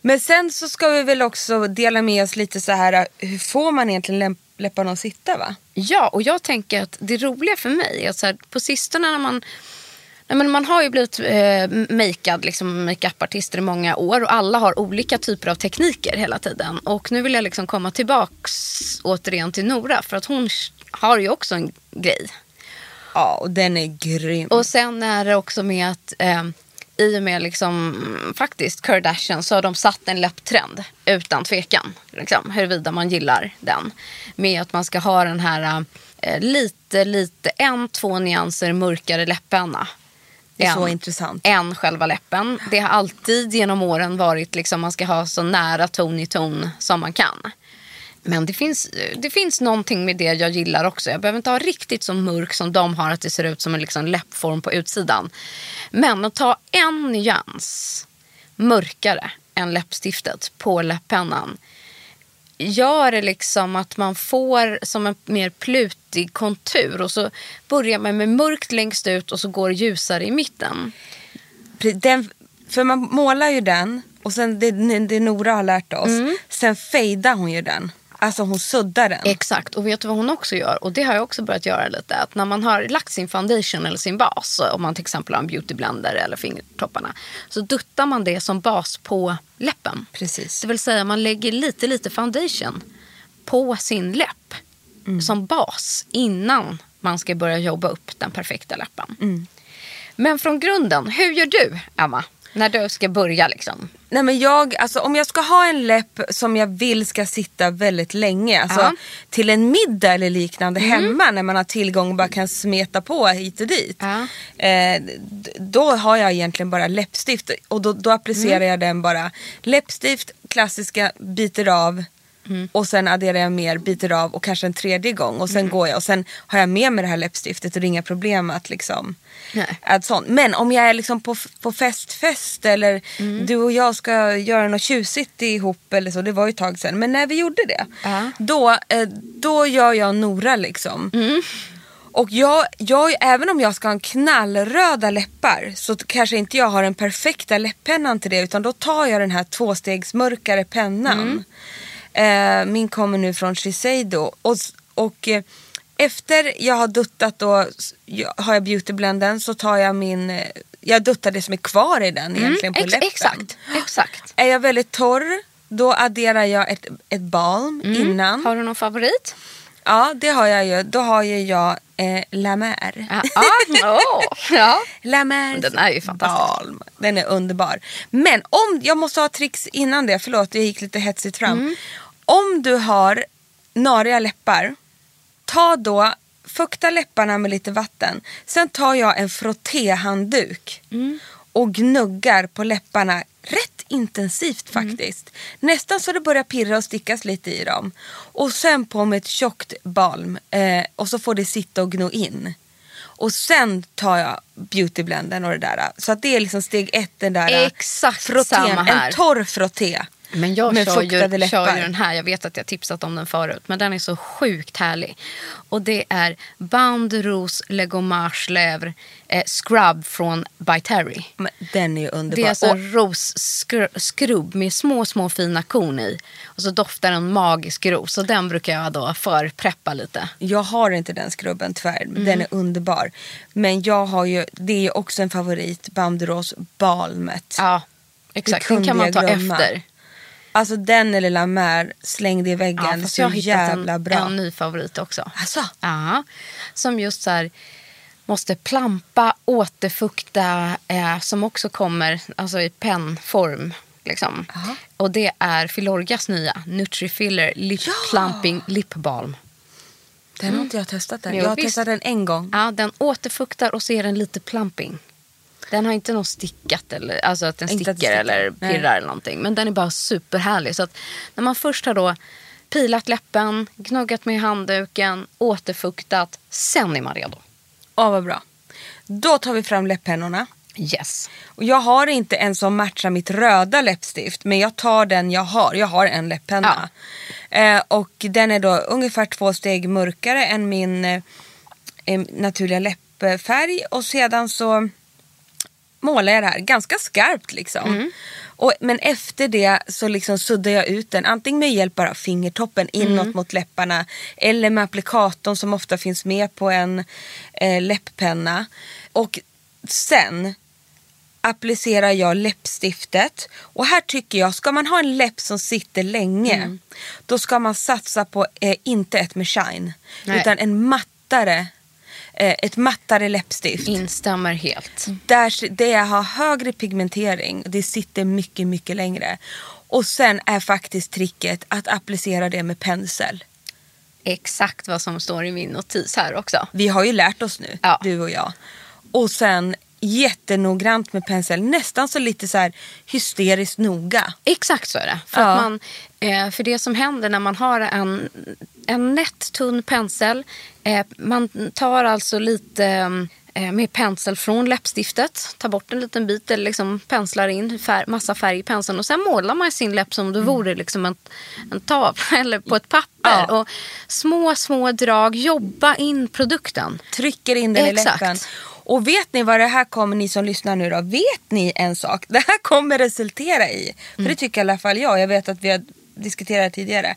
Men 0.00 0.20
sen 0.20 0.52
så 0.52 0.68
ska 0.68 0.88
vi 0.88 1.02
väl 1.02 1.22
också 1.22 1.66
dela 1.66 2.02
med 2.02 2.24
oss 2.24 2.36
lite 2.36 2.60
så 2.60 2.72
här, 2.72 3.08
hur 3.18 3.38
får 3.38 3.72
man 3.72 3.90
egentligen 3.90 4.18
läpp- 4.18 4.38
läpparna 4.56 4.92
att 4.92 4.98
sitta 4.98 5.38
va? 5.38 5.54
Ja, 5.74 6.08
och 6.08 6.22
jag 6.22 6.42
tänker 6.42 6.82
att 6.82 6.96
det 6.98 7.16
roliga 7.16 7.56
för 7.56 7.70
mig 7.70 8.04
är 8.04 8.10
att 8.10 8.18
så 8.18 8.26
här, 8.26 8.36
på 8.50 8.60
sistone 8.60 9.10
när 9.10 9.18
man 9.18 9.42
Nej, 10.30 10.36
men 10.38 10.50
man 10.50 10.64
har 10.64 10.82
ju 10.82 10.90
blivit 10.90 11.20
eh, 11.20 11.68
makead, 11.96 12.44
liksom 12.44 12.84
makeupartister 12.84 13.58
i 13.58 13.60
många 13.60 13.96
år 13.96 14.20
och 14.20 14.32
alla 14.32 14.58
har 14.58 14.78
olika 14.78 15.18
typer 15.18 15.50
av 15.50 15.54
tekniker 15.54 16.16
hela 16.16 16.38
tiden. 16.38 16.78
Och 16.78 17.12
nu 17.12 17.22
vill 17.22 17.34
jag 17.34 17.44
liksom 17.44 17.66
komma 17.66 17.90
tillbaks 17.90 18.80
återigen 19.04 19.52
till 19.52 19.64
Nora 19.64 20.02
för 20.02 20.16
att 20.16 20.24
hon 20.24 20.48
har 20.90 21.18
ju 21.18 21.28
också 21.28 21.54
en 21.54 21.72
grej. 21.90 22.26
Ja, 23.14 23.38
och 23.40 23.50
den 23.50 23.76
är 23.76 23.86
grym. 23.86 24.48
Och 24.48 24.66
sen 24.66 25.02
är 25.02 25.24
det 25.24 25.34
också 25.34 25.62
med 25.62 25.90
att 25.90 26.14
eh, 26.18 26.44
i 26.98 27.18
och 27.18 27.22
med 27.22 27.42
liksom, 27.42 27.94
faktiskt 28.36 28.80
Kardashian 28.80 29.42
så 29.42 29.54
har 29.54 29.62
de 29.62 29.74
satt 29.74 30.00
en 30.04 30.20
läpptrend 30.20 30.84
utan 31.04 31.44
tvekan. 31.44 31.94
Liksom, 32.10 32.50
huruvida 32.50 32.92
man 32.92 33.08
gillar 33.08 33.54
den. 33.60 33.90
Med 34.36 34.62
att 34.62 34.72
man 34.72 34.84
ska 34.84 34.98
ha 34.98 35.24
den 35.24 35.40
här 35.40 35.84
eh, 36.22 36.40
lite, 36.40 37.04
lite, 37.04 37.50
en, 37.50 37.88
två 37.88 38.18
nyanser 38.18 38.72
mörkare 38.72 39.26
läppenna. 39.26 39.88
Det 40.56 40.64
är 40.64 40.74
så 40.74 40.84
än- 40.84 40.92
intressant. 40.92 41.40
Än 41.44 41.74
själva 41.74 42.06
läppen. 42.06 42.58
Det 42.70 42.78
har 42.78 42.88
alltid 42.88 43.54
genom 43.54 43.82
åren 43.82 44.16
varit 44.16 44.54
liksom 44.54 44.80
man 44.80 44.92
ska 44.92 45.04
ha 45.04 45.26
så 45.26 45.42
nära 45.42 45.88
ton 45.88 46.18
i 46.18 46.26
ton 46.26 46.70
som 46.78 47.00
man 47.00 47.12
kan. 47.12 47.42
Men 48.28 48.46
det 48.46 48.52
finns, 48.52 48.90
det 49.16 49.30
finns 49.30 49.60
någonting 49.60 50.04
med 50.04 50.16
det 50.16 50.24
jag 50.24 50.50
gillar 50.50 50.84
också. 50.84 51.10
Jag 51.10 51.20
behöver 51.20 51.36
inte 51.36 51.50
ha 51.50 51.58
riktigt 51.58 52.02
så 52.02 52.14
mörk 52.14 52.52
som 52.52 52.72
de 52.72 52.94
har, 52.94 53.10
att 53.10 53.20
det 53.20 53.30
ser 53.30 53.44
ut 53.44 53.60
som 53.60 53.74
en 53.74 53.80
liksom 53.80 54.06
läppform 54.06 54.62
på 54.62 54.72
utsidan. 54.72 55.30
Men 55.90 56.24
att 56.24 56.34
ta 56.34 56.56
en 56.70 57.12
nyans 57.12 58.06
mörkare 58.56 59.30
än 59.54 59.74
läppstiftet 59.74 60.52
på 60.58 60.82
läppennan 60.82 61.58
gör 62.58 63.12
det 63.12 63.22
liksom 63.22 63.76
att 63.76 63.96
man 63.96 64.14
får 64.14 64.78
som 64.82 65.06
en 65.06 65.14
mer 65.24 65.50
plutig 65.50 66.32
kontur. 66.32 67.00
Och 67.00 67.10
så 67.10 67.30
börjar 67.68 67.98
man 67.98 68.16
med 68.16 68.28
mörkt 68.28 68.72
längst 68.72 69.06
ut 69.06 69.32
och 69.32 69.40
så 69.40 69.48
går 69.48 69.72
ljusare 69.72 70.24
i 70.24 70.30
mitten. 70.30 70.92
Den, 71.94 72.30
för 72.68 72.84
man 72.84 72.98
målar 72.98 73.48
ju 73.48 73.60
den 73.60 74.02
och 74.22 74.32
sen 74.32 74.58
det, 74.58 74.70
det 74.98 75.20
Nora 75.20 75.52
har 75.52 75.62
lärt 75.62 75.92
oss. 75.92 76.08
Mm. 76.08 76.36
Sen 76.48 76.76
fejdar 76.76 77.34
hon 77.34 77.52
ju 77.52 77.62
den. 77.62 77.92
Alltså 78.20 78.42
hon 78.42 78.58
suddar 78.58 79.08
den. 79.08 79.20
Exakt, 79.24 79.74
och 79.74 79.86
vet 79.86 80.00
du 80.00 80.08
vad 80.08 80.16
hon 80.16 80.30
också 80.30 80.56
gör? 80.56 80.84
Och 80.84 80.92
det 80.92 81.02
har 81.02 81.14
jag 81.14 81.22
också 81.22 81.42
börjat 81.42 81.66
göra 81.66 81.88
lite. 81.88 82.14
Att 82.14 82.34
när 82.34 82.44
man 82.44 82.64
har 82.64 82.88
lagt 82.88 83.12
sin 83.12 83.28
foundation 83.28 83.86
eller 83.86 83.96
sin 83.96 84.18
bas, 84.18 84.60
om 84.72 84.82
man 84.82 84.94
till 84.94 85.02
exempel 85.02 85.34
har 85.34 85.42
en 85.42 85.46
beautyblender 85.46 86.14
eller 86.14 86.36
fingertopparna, 86.36 87.14
så 87.48 87.60
duttar 87.60 88.06
man 88.06 88.24
det 88.24 88.40
som 88.40 88.60
bas 88.60 88.96
på 88.96 89.36
läppen. 89.58 90.06
Precis. 90.12 90.60
Det 90.60 90.66
vill 90.68 90.78
säga 90.78 91.04
man 91.04 91.22
lägger 91.22 91.52
lite, 91.52 91.86
lite 91.86 92.10
foundation 92.10 92.82
på 93.44 93.76
sin 93.76 94.12
läpp 94.12 94.54
som 95.26 95.46
bas 95.46 96.06
innan 96.10 96.82
man 97.00 97.18
ska 97.18 97.34
börja 97.34 97.58
jobba 97.58 97.88
upp 97.88 98.10
den 98.18 98.30
perfekta 98.30 98.76
läppen. 98.76 99.46
Men 100.16 100.38
från 100.38 100.60
grunden, 100.60 101.06
hur 101.06 101.32
gör 101.32 101.46
du, 101.46 101.78
Emma? 101.96 102.24
När 102.52 102.68
du 102.68 102.88
ska 102.88 103.08
börja 103.08 103.48
liksom? 103.48 103.88
Nej 104.10 104.22
men 104.22 104.38
jag, 104.38 104.76
alltså 104.76 105.00
om 105.00 105.16
jag 105.16 105.26
ska 105.26 105.40
ha 105.40 105.66
en 105.68 105.86
läpp 105.86 106.20
som 106.30 106.56
jag 106.56 106.66
vill 106.66 107.06
ska 107.06 107.26
sitta 107.26 107.70
väldigt 107.70 108.14
länge. 108.14 108.62
Alltså 108.62 108.80
Ja. 108.80 108.92
till 109.30 109.50
en 109.50 109.70
middag 109.70 110.12
eller 110.14 110.30
liknande 110.30 110.80
hemma 110.80 111.30
när 111.30 111.42
man 111.42 111.56
har 111.56 111.64
tillgång 111.64 112.08
och 112.10 112.14
bara 112.14 112.28
kan 112.28 112.48
smeta 112.48 113.00
på 113.00 113.26
hit 113.26 113.60
och 113.60 113.66
dit. 113.66 113.96
Ja. 114.00 114.26
Eh, 114.66 115.02
då 115.58 115.90
har 115.96 116.16
jag 116.16 116.32
egentligen 116.32 116.70
bara 116.70 116.86
läppstift 116.88 117.50
och 117.68 117.82
då, 117.82 117.92
då 117.92 118.10
applicerar 118.10 118.64
jag 118.64 118.80
den 118.80 119.02
bara. 119.02 119.30
Läppstift, 119.62 120.30
klassiska, 120.48 121.12
biter 121.18 121.68
av. 121.68 122.04
Och 122.72 122.86
sen 122.88 123.08
adderar 123.08 123.38
jag 123.38 123.52
mer, 123.52 123.78
biter 123.78 124.12
av 124.12 124.34
och 124.34 124.44
kanske 124.44 124.66
en 124.66 124.72
tredje 124.72 125.12
gång. 125.12 125.40
Och 125.40 125.50
sen 125.50 125.68
går 125.68 125.88
jag 125.88 125.96
och 125.96 126.02
sen 126.02 126.24
har 126.46 126.58
jag 126.58 126.68
med 126.68 126.92
mig 126.92 127.02
det 127.02 127.08
här 127.08 127.16
läppstiftet 127.16 127.74
och 127.74 127.80
det 127.80 127.86
är 127.86 127.88
inga 127.88 128.02
problem 128.02 128.50
att 128.50 128.70
liksom 128.70 129.14
Nej. 129.54 129.78
att 129.82 130.04
sånt. 130.04 130.28
Men 130.28 130.54
om 130.54 130.72
jag 130.72 130.88
är 130.90 130.94
liksom 130.94 131.20
på, 131.20 131.36
på 131.60 131.72
fest, 131.72 132.12
fest 132.12 132.64
eller 132.66 133.00
Mm. 133.18 133.46
du 133.46 133.56
och 133.56 133.72
jag 133.72 133.94
ska 133.94 134.36
göra 134.36 134.68
något 134.68 134.82
tjusigt 134.82 135.42
ihop 135.42 135.92
eller 135.92 136.10
så. 136.10 136.22
Det 136.22 136.32
var 136.32 136.46
ju 136.46 136.50
ett 136.50 136.56
tag 136.56 136.78
sedan. 136.78 136.98
Men 136.98 137.12
när 137.12 137.26
vi 137.26 137.38
gjorde 137.38 137.62
det. 137.68 137.86
Ja. 138.04 138.30
Då, 138.38 138.70
eh, 138.88 139.08
då 139.22 139.66
gör 139.66 139.92
jag 139.92 140.14
Nora 140.14 140.56
liksom. 140.56 141.10
Mm. 141.14 141.42
Och 142.12 142.30
jag, 142.30 142.66
jag, 142.78 143.14
även 143.20 143.48
om 143.48 143.60
jag 143.60 143.74
ska 143.74 143.88
ha 143.88 143.92
en 143.92 144.00
knallröda 144.00 145.10
läppar 145.10 145.72
så 145.76 145.96
kanske 145.96 146.36
inte 146.36 146.56
jag 146.56 146.66
har 146.68 146.82
den 146.82 146.94
perfekta 146.94 147.58
läpppennan 147.58 148.20
till 148.20 148.30
det. 148.30 148.40
Utan 148.40 148.62
då 148.62 148.72
tar 148.72 149.06
jag 149.06 149.20
den 149.20 149.30
här 149.30 149.44
tvåstegsmörkare 149.44 150.64
pennan. 150.64 151.44
Mm. 152.18 152.68
Eh, 152.68 152.72
min 152.72 152.88
kommer 152.88 153.18
nu 153.18 153.34
från 153.34 153.54
Shiseido. 153.54 154.32
Och, 154.42 154.56
och 154.94 155.28
eh, 155.28 155.42
efter 155.96 156.52
jag 156.64 156.74
har 156.74 156.88
duttat 156.88 157.38
då, 157.38 157.64
har 158.36 158.54
jag 158.54 158.62
beautyblenden 158.62 159.40
så 159.40 159.54
tar 159.54 159.76
jag 159.76 159.96
min, 159.96 160.30
eh, 160.30 160.46
jag 160.80 161.02
duttar 161.02 161.30
det 161.30 161.42
som 161.42 161.52
är 161.54 161.58
kvar 161.58 162.00
i 162.00 162.10
den 162.10 162.36
egentligen 162.36 162.74
på 162.74 162.80
Mm, 162.80 162.88
Ex- 162.88 162.92
läppen. 162.92 163.08
exakt, 163.08 163.56
exakt. 163.76 164.32
Är 164.36 164.46
jag 164.46 164.60
väldigt 164.60 164.90
torr 164.90 165.42
då 165.68 165.92
adderar 165.92 166.44
jag 166.44 166.70
ett, 166.72 166.86
ett 167.08 167.20
balm 167.20 167.82
innan. 167.84 168.34
Mm. 168.34 168.46
Har 168.46 168.56
du 168.56 168.62
någon 168.62 168.74
favorit? 168.74 169.34
Ja 169.84 170.12
det 170.16 170.28
har 170.28 170.46
jag 170.46 170.66
ju. 170.66 170.82
Då 170.82 170.98
har 171.00 171.22
ju 171.22 171.40
jag 171.40 171.78
eh, 171.96 172.24
La 172.30 172.56
Mer. 172.56 173.06
Ja, 173.10 173.22
ah, 173.34 173.98
åh, 173.98 174.22
ja. 174.50 174.78
La 175.02 175.24
Mer 175.24 175.58
Den 175.58 175.78
är 175.78 175.90
ju 175.90 176.00
fantastisk. 176.00 176.58
balm. 176.64 176.82
Den 176.98 177.18
är 177.18 177.24
underbar. 177.24 177.80
Men 178.10 178.42
om, 178.50 178.80
jag 178.82 178.96
måste 178.96 179.20
ha 179.20 179.28
tricks 179.28 179.66
innan 179.66 180.06
det. 180.06 180.18
Förlåt 180.18 180.54
jag 180.54 180.64
gick 180.64 180.80
lite 180.80 180.98
hetsigt 180.98 181.36
fram. 181.36 181.58
Mm. 181.58 181.76
Om 182.28 182.62
du 182.62 182.74
har 182.74 183.24
nariga 183.74 184.18
läppar. 184.18 184.74
Ta 185.44 185.76
då, 185.76 186.14
fukta 186.44 186.90
läpparna 186.90 187.38
med 187.38 187.50
lite 187.50 187.70
vatten. 187.70 188.20
Sen 188.46 188.68
tar 188.68 188.94
jag 188.94 189.18
en 189.18 189.28
frottéhandduk. 189.28 190.82
Mm. 190.90 191.18
Och 191.52 191.74
gnuggar 191.74 192.46
på 192.46 192.64
läpparna 192.64 193.22
rätt 193.42 193.84
intensivt 193.88 194.76
Mm. 194.76 194.88
faktiskt. 194.88 195.30
Nästan 195.60 196.00
så 196.00 196.12
det 196.12 196.20
börjar 196.20 196.42
pirra 196.42 196.76
och 196.76 196.84
stickas 196.84 197.24
lite 197.24 197.50
i 197.50 197.64
dem. 197.64 197.92
Och 198.32 198.52
sen 198.52 198.86
på 198.86 199.04
med 199.04 199.16
ett 199.16 199.26
tjockt 199.26 199.72
balm. 199.82 200.38
Eh, 200.50 200.84
och 200.96 201.08
så 201.08 201.18
får 201.18 201.34
det 201.34 201.44
sitta 201.44 201.82
och 201.82 201.92
gno 201.92 202.10
in. 202.10 202.54
Och 203.00 203.32
sen 203.32 203.82
tar 203.94 204.18
jag 204.18 204.40
beautyblenden 204.54 205.44
och 205.44 205.50
det 205.50 205.58
där. 205.58 205.92
Så 205.98 206.12
att 206.12 206.22
det 206.22 206.36
är 206.36 206.40
liksom 206.40 206.62
steg 206.62 206.90
ett, 206.92 207.12
den 207.18 207.32
där 207.32 207.66
Exakt 207.66 208.20
här. 208.88 209.06
En 209.06 209.12
torr 209.12 209.44
frotté. 209.44 210.02
Men 210.32 210.54
jag 210.54 210.74
med 210.74 210.86
kör 210.86 211.02
ju, 211.02 211.28
läppar. 211.28 211.46
kör 211.48 211.76
ju 211.76 211.82
den 211.82 211.94
här, 211.94 212.14
jag 212.14 212.22
vet 212.22 212.44
att 212.44 212.56
jag 212.56 212.66
tipsat 212.66 213.04
om 213.04 213.14
den 213.14 213.26
förut, 213.26 213.62
men 213.66 213.78
den 213.78 213.92
är 213.92 213.98
så 213.98 214.16
sjukt 214.16 214.76
härlig. 214.76 215.16
Och 215.68 215.82
det 215.82 216.04
är 216.08 216.36
Bound 216.58 217.12
Rose 217.14 217.64
Le 217.68 217.86
Gommage 217.86 218.46
Lèvre 218.50 218.92
eh, 219.28 219.42
Scrub 219.46 220.04
från 220.04 220.44
By 220.58 220.80
Terry. 220.80 221.24
Men 221.36 221.52
den 221.72 221.98
är 221.98 222.02
ju 222.02 222.08
Det 222.08 222.12
underbar. 222.16 222.44
är 222.44 222.48
alltså 222.48 222.66
Och- 222.70 222.92
rosskrubb 222.92 224.54
med 224.54 224.72
små, 224.72 225.04
små 225.04 225.28
fina 225.28 225.62
korn 225.62 226.00
i. 226.00 226.18
Och 226.44 226.62
så 226.62 226.70
doftar 226.70 227.10
den 227.10 227.32
magisk 227.32 227.86
ros. 227.86 228.18
Och 228.18 228.26
den 228.26 228.48
brukar 228.48 228.72
jag 228.82 228.92
då 228.92 229.14
förpreppa 229.14 229.94
lite. 229.94 230.28
Jag 230.38 230.62
har 230.62 230.90
inte 230.90 231.12
den 231.12 231.30
skrubben 231.30 231.74
tyvärr. 231.74 232.02
Mm. 232.02 232.24
Den 232.24 232.40
är 232.40 232.46
underbar. 232.50 233.10
Men 233.52 233.82
jag 233.82 234.06
har 234.06 234.24
ju, 234.24 234.44
det 234.52 234.72
är 234.72 234.80
ju 234.80 234.90
också 234.90 235.22
en 235.22 235.30
favorit, 235.30 235.88
Bamderos 235.88 236.54
balmet. 236.78 237.54
Ja, 237.58 237.82
exakt. 238.34 238.68
Den 238.68 238.84
kan 238.84 238.96
man 238.96 239.12
ta 239.12 239.20
glömma? 239.20 239.54
efter. 239.58 239.82
Alltså 240.58 240.76
den 240.76 241.14
eller 241.14 241.30
La 241.30 241.46
Mer 241.46 241.92
slängde 242.02 242.50
i 242.50 242.54
väggen. 242.54 242.84
Ja, 242.84 242.96
Ja, 242.96 243.08
så 243.08 243.20
jag 243.20 243.28
har 243.28 243.36
jävla 243.36 243.92
en, 243.92 244.02
bra. 244.02 244.16
en 244.26 244.36
ny 244.36 244.50
favorit 244.50 244.98
också. 244.98 245.30
Alltså, 245.34 245.64
Ja, 245.80 246.24
som 246.74 247.00
just 247.00 247.22
så 247.22 247.30
här 247.30 247.50
måste 248.26 248.54
plampa, 248.56 249.34
återfukta, 249.44 250.76
eh, 250.88 251.18
som 251.20 251.44
också 251.44 251.68
kommer 251.68 252.20
alltså 252.36 252.60
i 252.60 252.70
pennform. 252.70 253.74
Liksom. 254.04 254.46
Och 254.96 255.10
det 255.10 255.30
är 255.38 255.66
Filorgas 255.66 256.28
nya 256.28 256.62
Nutrifiller 256.66 257.52
Lip 257.56 257.80
Plumping 258.10 258.62
Lip 258.66 258.94
Balm. 258.94 259.36
den 260.40 260.54
har 260.54 260.60
inte 260.60 260.76
jag 260.76 260.88
testat 260.88 261.26
än. 261.26 261.34
Jo, 261.34 261.42
Jag 261.42 261.48
har 261.48 261.56
visst. 261.56 261.66
testat 261.68 261.86
den 261.86 262.00
en 262.02 262.24
gång. 262.24 262.50
Ja, 262.52 262.70
den 262.70 262.92
återfuktar 262.98 263.74
och 263.74 263.82
så 263.82 263.92
är 263.92 264.02
den 264.02 264.14
lite 264.18 264.40
plumping. 264.40 264.98
Den 265.70 265.86
har 265.86 265.92
inte 265.92 266.12
något 266.12 266.26
stickat, 266.26 266.92
eller, 266.92 267.24
alltså 267.24 267.46
att 267.46 267.58
den 267.58 267.68
sticker, 267.68 267.90
att 267.90 267.96
sticker. 267.96 268.20
eller 268.20 268.54
Nej. 268.60 268.72
pirrar 268.74 268.96
eller 268.96 269.06
någonting. 269.06 269.38
Men 269.38 269.54
den 269.54 269.68
är 269.68 269.72
bara 269.72 269.90
superhärlig. 269.90 270.76
Så 270.76 270.82
att 270.82 270.96
när 271.34 271.44
man 271.44 271.54
först 271.54 271.86
har 271.86 271.94
då 271.94 272.14
pilat 272.70 273.08
läppen, 273.08 273.66
gnuggat 273.76 274.24
med 274.24 274.40
handduken, 274.40 275.26
återfuktat, 275.38 276.38
sen 276.50 276.96
är 276.96 277.02
man 277.02 277.14
redo. 277.14 277.38
Åh 277.94 278.10
vad 278.10 278.24
bra. 278.24 278.42
Då 279.06 279.38
tar 279.38 279.52
vi 279.52 279.62
fram 279.62 279.86
läpppennorna. 279.86 280.46
Yes. 280.78 281.30
Och 281.46 281.64
jag 281.64 281.80
har 281.80 282.06
inte 282.06 282.36
en 282.36 282.54
som 282.54 282.76
matchar 282.76 283.10
mitt 283.10 283.30
röda 283.30 283.80
läppstift. 283.80 284.44
Men 284.44 284.58
jag 284.58 284.76
tar 284.76 285.06
den 285.06 285.30
jag 285.30 285.44
har. 285.44 285.74
Jag 285.74 285.86
har 285.86 286.06
en 286.06 286.28
läpppenna. 286.28 286.88
Eh, 287.50 287.82
och 287.88 288.10
den 288.18 288.50
är 288.50 288.58
då 288.58 288.76
ungefär 288.76 289.26
två 289.26 289.54
steg 289.54 289.88
mörkare 289.88 290.46
än 290.46 290.68
min 290.68 291.04
eh, 291.04 292.20
naturliga 292.32 292.78
läppfärg. 292.78 293.80
Och 293.90 294.04
sedan 294.04 294.48
så 294.48 294.88
målar 296.00 296.32
jag 296.32 296.42
det 296.42 296.46
här 296.46 296.58
ganska 296.58 296.96
skarpt 296.98 297.52
liksom. 297.52 298.10
Och, 298.46 298.72
men 298.80 298.98
efter 298.98 299.48
det 299.48 299.78
så 299.88 300.08
liksom 300.08 300.38
suddar 300.38 300.70
jag 300.70 300.86
ut 300.88 301.10
den. 301.10 301.26
Antingen 301.26 301.58
med 301.58 301.72
hjälp 301.72 301.98
av 301.98 302.14
fingertoppen 302.14 302.88
inåt 302.92 303.10
Mm. 303.20 303.32
mot 303.34 303.52
läpparna. 303.52 304.06
Eller 304.36 304.70
med 304.70 304.84
applikatorn 304.84 305.56
som 305.56 305.74
ofta 305.74 305.98
finns 305.98 306.24
med 306.24 306.54
på 306.54 306.70
en 306.70 307.04
eh, 307.52 307.82
läpppenna. 307.82 308.66
Och 309.12 309.38
sen 309.88 310.54
applicerar 311.40 312.10
jag 312.10 312.36
läppstiftet. 312.36 313.48
Och 313.56 313.86
här 313.86 314.00
tycker 314.00 314.38
jag, 314.38 314.54
ska 314.54 314.72
man 314.72 314.86
ha 314.86 314.98
en 314.98 315.16
läpp 315.16 315.40
som 315.40 315.58
sitter 315.58 316.02
länge. 316.02 316.54
Mm. 316.54 316.78
Då 317.26 317.38
ska 317.38 317.58
man 317.58 317.74
satsa 317.74 318.24
på, 318.24 318.46
eh, 318.60 318.74
inte 318.82 319.18
ett 319.18 319.34
med 319.34 319.48
shine. 319.48 319.92
Nej. 320.24 320.40
Utan 320.40 320.58
en 320.58 320.84
mattare, 320.84 321.66
ett 322.34 322.76
mattare 322.76 323.28
läppstift. 323.28 323.88
Instämmer 323.88 324.54
helt. 324.54 325.06
Där 325.26 325.68
det 325.70 325.92
har 325.94 326.22
högre 326.22 326.72
pigmentering. 326.72 327.62
Det 327.66 327.82
sitter 327.82 328.24
mycket, 328.24 328.66
mycket 328.66 328.96
längre. 328.96 329.38
Och 329.90 330.06
sen 330.06 330.40
är 330.46 330.60
faktiskt 330.60 331.10
tricket 331.10 331.64
att 331.68 331.88
applicera 331.88 332.48
det 332.48 332.62
med 332.62 332.78
pensel. 332.80 333.44
Exakt 334.24 334.88
vad 334.88 335.02
som 335.02 335.20
står 335.20 335.44
i 335.44 335.52
min 335.52 335.70
notis 335.70 336.16
här 336.16 336.34
också. 336.34 336.66
Vi 336.72 336.88
har 336.88 337.04
ju 337.04 337.12
lärt 337.12 337.42
oss 337.42 337.60
nu, 337.60 337.78
Ja. 337.82 337.98
du 338.02 338.20
och 338.20 338.30
jag. 338.30 338.52
Och 339.12 339.30
sen 339.30 339.74
jättenoggrant 340.00 341.12
med 341.12 341.26
pensel. 341.26 341.62
Nästan 341.62 342.08
så 342.08 342.18
lite 342.18 342.48
så 342.48 342.58
här 342.58 342.72
hysteriskt 343.06 343.78
noga. 343.78 344.32
Exakt 344.44 344.88
så 344.88 344.98
är 344.98 345.06
det. 345.06 345.18
För, 345.26 345.40
Ja. 345.40 345.46
att 345.48 345.62
man, 345.62 345.80
eh, 346.20 346.50
för 346.50 346.62
det 346.64 346.78
som 346.78 346.94
händer 346.94 347.28
när 347.28 347.40
man 347.40 347.56
har 347.56 347.80
en, 347.80 348.28
en 348.86 349.14
nätt 349.14 349.52
tunn 349.52 349.82
pensel. 349.82 350.44
Eh, 350.84 351.06
man 351.18 351.48
tar 351.74 352.04
alltså 352.04 352.38
lite 352.38 352.86
eh, 353.54 353.72
med 353.72 353.92
pensel 353.92 354.36
från 354.36 354.68
läppstiftet. 354.68 355.54
Tar 355.58 355.68
bort 355.68 355.92
en 355.92 356.00
liten 356.00 356.26
bit 356.26 356.50
eller 356.50 356.64
liksom 356.64 357.00
penslar 357.08 357.48
in 357.48 357.78
fär, 357.78 358.04
massa 358.08 358.34
färg 358.34 358.58
i 358.58 358.62
penseln. 358.62 358.98
Och 358.98 359.06
sen 359.06 359.20
målar 359.20 359.54
man 359.54 359.72
sin 359.72 359.94
läpp 359.94 360.14
som 360.14 360.26
om 360.26 360.32
det 360.32 360.40
vore 360.40 360.74
liksom 360.74 361.06
en, 361.06 361.14
en 361.72 361.80
tavla 361.80 362.22
eller 362.38 362.60
på 362.60 362.76
ett 362.76 362.88
papper. 362.88 363.08
Ja. 363.48 363.60
Och 363.60 363.68
små, 364.08 364.54
små 364.54 364.92
drag. 364.92 365.36
Jobba 365.36 365.94
in 365.94 366.28
produkten. 366.28 366.98
Trycker 367.12 367.56
in 367.56 367.72
den 367.72 367.86
Exakt. 367.86 368.22
i 368.22 368.24
läppen. 368.24 368.36
Och 368.88 369.06
vet 369.06 369.32
ni 369.32 369.42
vad 369.42 369.60
det 369.60 369.66
här 369.66 369.84
kommer, 369.84 370.16
ni 370.16 370.28
som 370.28 370.44
lyssnar 370.44 370.76
nu 370.76 370.90
då? 370.90 371.00
Vet 371.02 371.50
ni 371.50 371.72
en 371.74 371.96
sak? 371.96 372.24
Det 372.28 372.38
här 372.46 372.58
kommer 372.62 372.98
resultera 372.98 373.70
i, 373.70 373.94
för 374.16 374.22
det 374.22 374.34
tycker 374.34 374.60
i 374.60 374.62
alla 374.62 374.78
fall 374.78 374.98
jag, 374.98 375.20
jag 375.20 375.28
vet 375.28 375.48
att 375.48 375.64
vi 375.64 375.70
har 375.70 375.82
diskuterat 376.14 376.72
tidigare. 376.72 377.16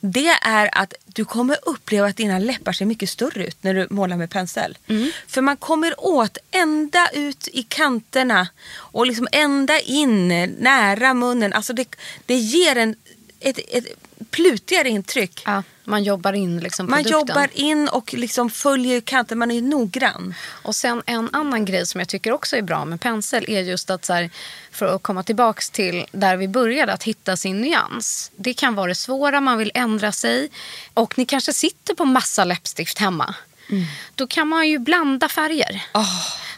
Det 0.00 0.28
är 0.42 0.78
att 0.78 0.94
du 1.06 1.24
kommer 1.24 1.56
uppleva 1.62 2.06
att 2.06 2.16
dina 2.16 2.38
läppar 2.38 2.72
ser 2.72 2.84
mycket 2.84 3.08
större 3.08 3.46
ut 3.46 3.56
när 3.60 3.74
du 3.74 3.86
målar 3.90 4.16
med 4.16 4.30
pensel. 4.30 4.78
För 5.26 5.40
man 5.40 5.56
kommer 5.56 6.04
åt 6.04 6.38
ända 6.50 7.08
ut 7.12 7.48
i 7.52 7.62
kanterna 7.62 8.48
och 8.74 9.06
liksom 9.06 9.28
ända 9.32 9.80
in 9.80 10.28
nära 10.58 11.14
munnen. 11.14 11.52
Alltså 11.52 11.72
det, 11.72 11.96
det 12.26 12.34
ger 12.34 12.76
en, 12.76 12.96
ett, 13.40 13.58
ett 13.68 13.86
plutigare 14.30 14.88
intryck. 14.88 15.42
Ja, 15.46 15.62
man 15.84 16.04
jobbar 16.04 16.32
in 16.32 16.60
liksom 16.60 16.90
Man 16.90 17.02
produkten. 17.02 17.28
jobbar 17.28 17.48
in 17.52 17.88
och 17.88 18.14
liksom 18.14 18.50
följer 18.50 19.00
kanten, 19.00 19.38
man 19.38 19.50
är 19.50 19.62
noggrann. 19.62 20.34
Och 20.62 20.76
sen 20.76 21.02
en 21.06 21.28
annan 21.32 21.64
grej 21.64 21.86
som 21.86 22.00
jag 22.00 22.08
tycker 22.08 22.32
också 22.32 22.56
är 22.56 22.62
bra 22.62 22.84
med 22.84 23.00
pensel 23.00 23.44
är 23.48 23.60
just 23.60 23.90
att 23.90 24.04
så 24.04 24.12
här, 24.12 24.30
för 24.70 24.94
att 24.94 25.02
komma 25.02 25.22
tillbaks 25.22 25.70
till 25.70 26.06
där 26.12 26.36
vi 26.36 26.48
började, 26.48 26.92
att 26.92 27.02
hitta 27.02 27.36
sin 27.36 27.60
nyans. 27.60 28.30
Det 28.36 28.54
kan 28.54 28.74
vara 28.74 28.86
det 28.86 28.94
svåra, 28.94 29.40
man 29.40 29.58
vill 29.58 29.70
ändra 29.74 30.12
sig 30.12 30.48
och 30.94 31.18
ni 31.18 31.24
kanske 31.24 31.52
sitter 31.52 31.94
på 31.94 32.04
massa 32.04 32.44
läppstift 32.44 32.98
hemma. 32.98 33.34
Då 34.14 34.26
kan 34.26 34.48
man 34.48 34.68
ju 34.68 34.78
blanda 34.78 35.28
färger. 35.28 35.82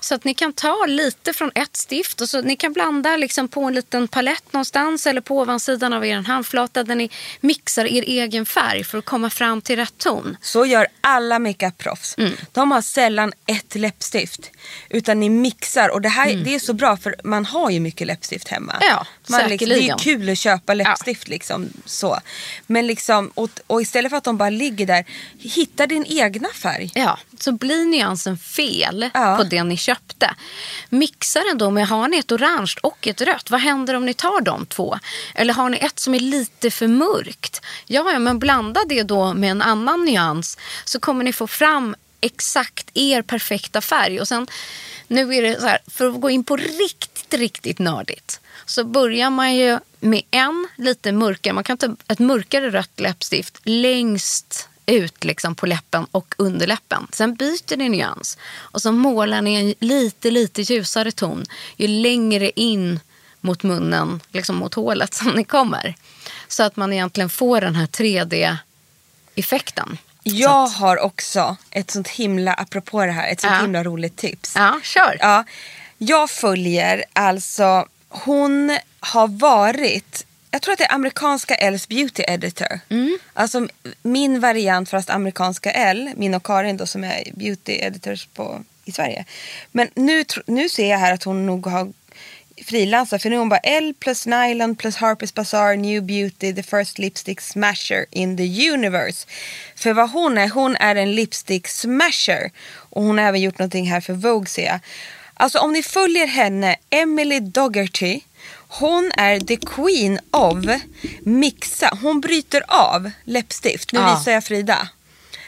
Så 0.01 0.15
att 0.15 0.25
ni 0.25 0.35
kan 0.35 0.53
ta 0.53 0.87
lite 0.87 1.33
från 1.33 1.51
ett 1.55 1.77
stift 1.77 2.21
och 2.21 2.29
så 2.29 2.41
ni 2.43 2.57
kan 2.57 2.73
blanda 2.73 3.17
liksom 3.17 3.49
på 3.49 3.65
en 3.65 3.75
liten 3.75 4.09
palett 4.09 4.53
någonstans 4.53 5.07
eller 5.07 5.21
på 5.21 5.39
ovansidan 5.39 5.93
av 5.93 6.07
er 6.07 6.17
handflata 6.23 6.85
där 6.85 6.95
ni 6.95 7.11
mixar 7.41 7.85
er 7.85 8.03
egen 8.03 8.47
färg 8.47 8.85
för 8.85 8.99
att 8.99 9.05
komma 9.05 9.31
fram 9.31 9.61
till 9.63 9.77
rätt 9.77 9.99
ton. 9.99 10.37
Så 10.41 10.67
gör 10.67 10.87
alla 11.01 11.39
makeup-proffs. 11.39 12.15
Mm. 12.19 12.33
De 12.53 12.71
har 12.71 12.83
sällan 12.83 13.33
ett 13.47 13.75
läppstift. 13.75 14.51
Utan 14.91 15.21
ni 15.21 15.29
mixar. 15.29 15.89
Och 15.89 16.01
det 16.01 16.09
här 16.09 16.31
Mm. 16.31 16.45
det 16.45 16.55
är 16.55 16.59
så 16.59 16.73
bra 16.73 16.97
för 16.97 17.15
man 17.25 17.45
har 17.45 17.71
ju 17.71 17.81
mycket 17.81 18.07
läppstift 18.07 18.49
hemma. 18.49 18.77
Ja, 18.81 19.07
man 19.29 19.49
liksom, 19.49 19.69
Det 19.69 19.89
är 19.89 19.99
kul 19.99 20.29
att 20.31 20.39
köpa 20.39 20.75
läppstift. 20.75 21.29
Liksom, 21.29 21.69
så. 21.85 22.19
Men 22.67 22.87
liksom, 22.87 23.29
och, 23.35 23.51
och 23.67 23.83
istället 23.83 24.11
för 24.11 24.17
att 24.17 24.25
de 24.25 24.37
bara 24.37 24.51
ligger 24.51 24.87
där, 24.87 25.05
hitta 25.39 25.87
din 25.87 26.05
egna 26.09 26.49
färg. 26.49 26.91
Ja, 26.95 27.19
så 27.41 27.53
blir 27.53 27.85
nyansen 27.85 28.39
fel 28.39 29.11
Ja. 29.15 29.37
på 29.37 29.43
det 29.45 29.65
ni 29.65 29.77
köpte. 29.77 30.35
Mixa 30.89 31.41
den 31.41 31.59
då 31.59 31.71
med, 31.71 31.89
har 31.89 32.09
ni 32.09 32.19
ett 32.19 32.33
orange 32.33 32.75
och 32.83 33.07
ett 33.07 33.21
rött, 33.21 33.51
vad 33.51 33.61
händer 33.61 33.95
om 33.95 34.07
ni 34.07 34.15
tar 34.15 34.41
de 34.41 34.67
två? 34.67 34.99
Eller 35.35 35.55
har 35.55 35.69
ni 35.69 35.79
ett 35.79 35.99
som 35.99 36.15
är 36.15 36.21
lite 36.21 36.71
för 36.71 36.89
mörkt? 36.89 37.61
Ja, 37.87 38.13
ja 38.13 38.19
men 38.19 38.39
blanda 38.39 38.81
det 38.89 39.03
då 39.03 39.35
med 39.35 39.51
en 39.51 39.63
annan 39.63 40.05
nyans 40.05 40.59
så 40.85 41.01
kommer 41.01 41.25
ni 41.25 41.33
få 41.33 41.47
fram 41.47 41.97
exakt 42.21 42.91
er 42.95 43.23
perfekta 43.23 43.81
färg. 43.81 44.21
Och 44.21 44.29
sen, 44.29 44.47
nu 45.09 45.35
är 45.35 45.43
det 45.43 45.61
så 45.61 45.67
här, 45.67 45.79
för 45.87 46.07
att 46.07 46.21
gå 46.21 46.31
in 46.31 46.45
på 46.45 46.57
riktigt, 46.57 47.35
riktigt 47.35 47.79
nördigt 47.79 48.41
så 48.67 48.85
börjar 48.85 49.31
man 49.31 49.55
ju 49.55 49.79
med 50.01 50.23
en 50.31 50.69
lite 50.77 51.13
mörkare, 51.13 51.55
man 51.55 51.65
kan 51.65 51.79
ta 51.79 51.97
ett 52.09 52.19
mörkare 52.19 52.71
rött 52.71 53.01
läppstift 53.01 53.61
längst 53.65 54.69
ut 54.87 55.25
liksom 55.25 55.55
på 55.55 55.67
läppen 55.67 56.07
och 56.11 56.35
under 56.39 56.67
läppen. 56.67 57.07
Sen 57.13 57.35
byter 57.35 57.77
ni 57.77 57.89
nyans 57.89 58.39
och 58.57 58.83
så 58.83 58.93
målar 58.93 59.43
ni 59.43 59.55
en 59.55 59.75
lite, 59.89 60.31
lite 60.31 60.63
ljusare 60.63 61.13
ton 61.13 61.45
ju 61.77 61.89
längre 61.89 62.51
in 62.61 63.01
mot 63.41 63.63
munnen, 63.63 64.21
liksom 64.31 64.57
mot 64.57 64.75
hålet 64.75 65.15
som 65.15 65.31
ni 65.31 65.45
kommer. 65.45 65.95
Så 66.49 66.63
att 66.63 66.77
man 66.77 66.93
egentligen 66.93 67.31
får 67.31 67.61
den 67.61 67.75
här 67.75 67.87
3D-effekten. 67.87 69.99
Jag 70.23 70.67
har 70.67 70.99
också 70.99 71.57
ett 71.71 71.91
sånt 71.91 72.09
himla, 72.09 72.55
apropå 72.55 73.05
det 73.05 73.13
här, 73.13 73.29
ett 73.33 73.41
sånt 73.41 73.53
Ja. 73.53 73.61
himla 73.63 73.85
roligt 73.85 74.17
tips. 74.17 74.53
Ja, 74.57 74.81
kör. 74.83 75.17
Ja, 75.21 75.45
jag 75.99 76.31
följer 76.31 77.05
alltså, 77.13 77.87
hon 78.09 78.79
har 79.01 79.29
varit, 79.29 80.27
jag 80.55 80.63
tror 80.63 80.73
att 80.73 80.79
det 80.79 80.85
är 80.85 80.95
amerikanska 80.95 81.55
L's 81.55 81.89
beauty 81.89 82.23
editor. 82.29 82.81
Alltså 83.33 83.69
min 84.03 84.41
variant 84.41 84.91
fast 84.91 85.11
amerikanska 85.11 85.71
L, 85.71 86.11
min 86.17 86.35
och 86.35 86.47
Karin 86.47 86.77
då 86.77 86.87
som 86.87 87.05
är 87.05 87.23
beauty 87.33 87.73
editors 87.73 88.27
på, 88.27 88.65
i 88.85 88.93
Sverige. 88.93 89.25
Men 89.73 89.89
nu, 89.95 90.25
nu 90.47 90.69
ser 90.69 90.91
jag 90.91 90.99
här 90.99 91.13
att 91.13 91.23
hon 91.23 91.47
nog 91.47 91.67
har 91.67 91.93
frilansat 92.65 93.23
för 93.23 93.31
nu 93.31 93.37
är 93.37 93.39
hon 93.39 93.49
bara 93.49 93.61
L 93.61 93.95
plus 94.01 94.27
nylon 94.27 94.77
plus 94.77 94.97
Harper's 94.97 95.35
Bazaar 95.35 95.77
new 95.77 96.03
beauty 96.03 96.55
the 96.55 96.63
first 96.63 96.99
lipstick 96.99 97.41
smasher 97.41 98.07
in 98.11 98.37
the 98.37 98.71
universe. 98.71 99.27
För 99.77 99.93
vad 99.93 100.11
hon 100.11 100.39
är, 100.39 100.49
hon 100.49 100.77
är 100.77 100.97
en 100.97 101.15
lipstick 101.15 101.69
smasher. 101.69 102.51
Och 102.91 103.03
hon 103.03 103.19
har 103.19 103.25
även 103.25 103.41
gjort 103.41 103.59
någonting 103.59 103.91
här 103.91 104.01
för 104.01 104.13
Vogue 104.13 104.47
ser 104.47 104.67
jag. 104.67 104.81
Alltså 105.35 105.59
om 105.59 105.73
ni 105.73 105.83
följer 105.83 106.27
henne, 106.27 106.77
Emily 106.91 107.41
Dougherty. 107.41 108.21
Hon 108.79 109.13
är 109.17 109.41
the 109.41 109.57
queen 109.57 110.19
of 110.31 110.59
mixa. 111.23 111.99
Hon 112.03 112.21
bryter 112.21 112.63
av 112.69 113.11
läppstift. 113.25 113.93
Nu 113.93 114.01
Ja. 114.01 114.15
visar 114.19 114.33
jag 114.33 114.45
Frida. 114.45 114.89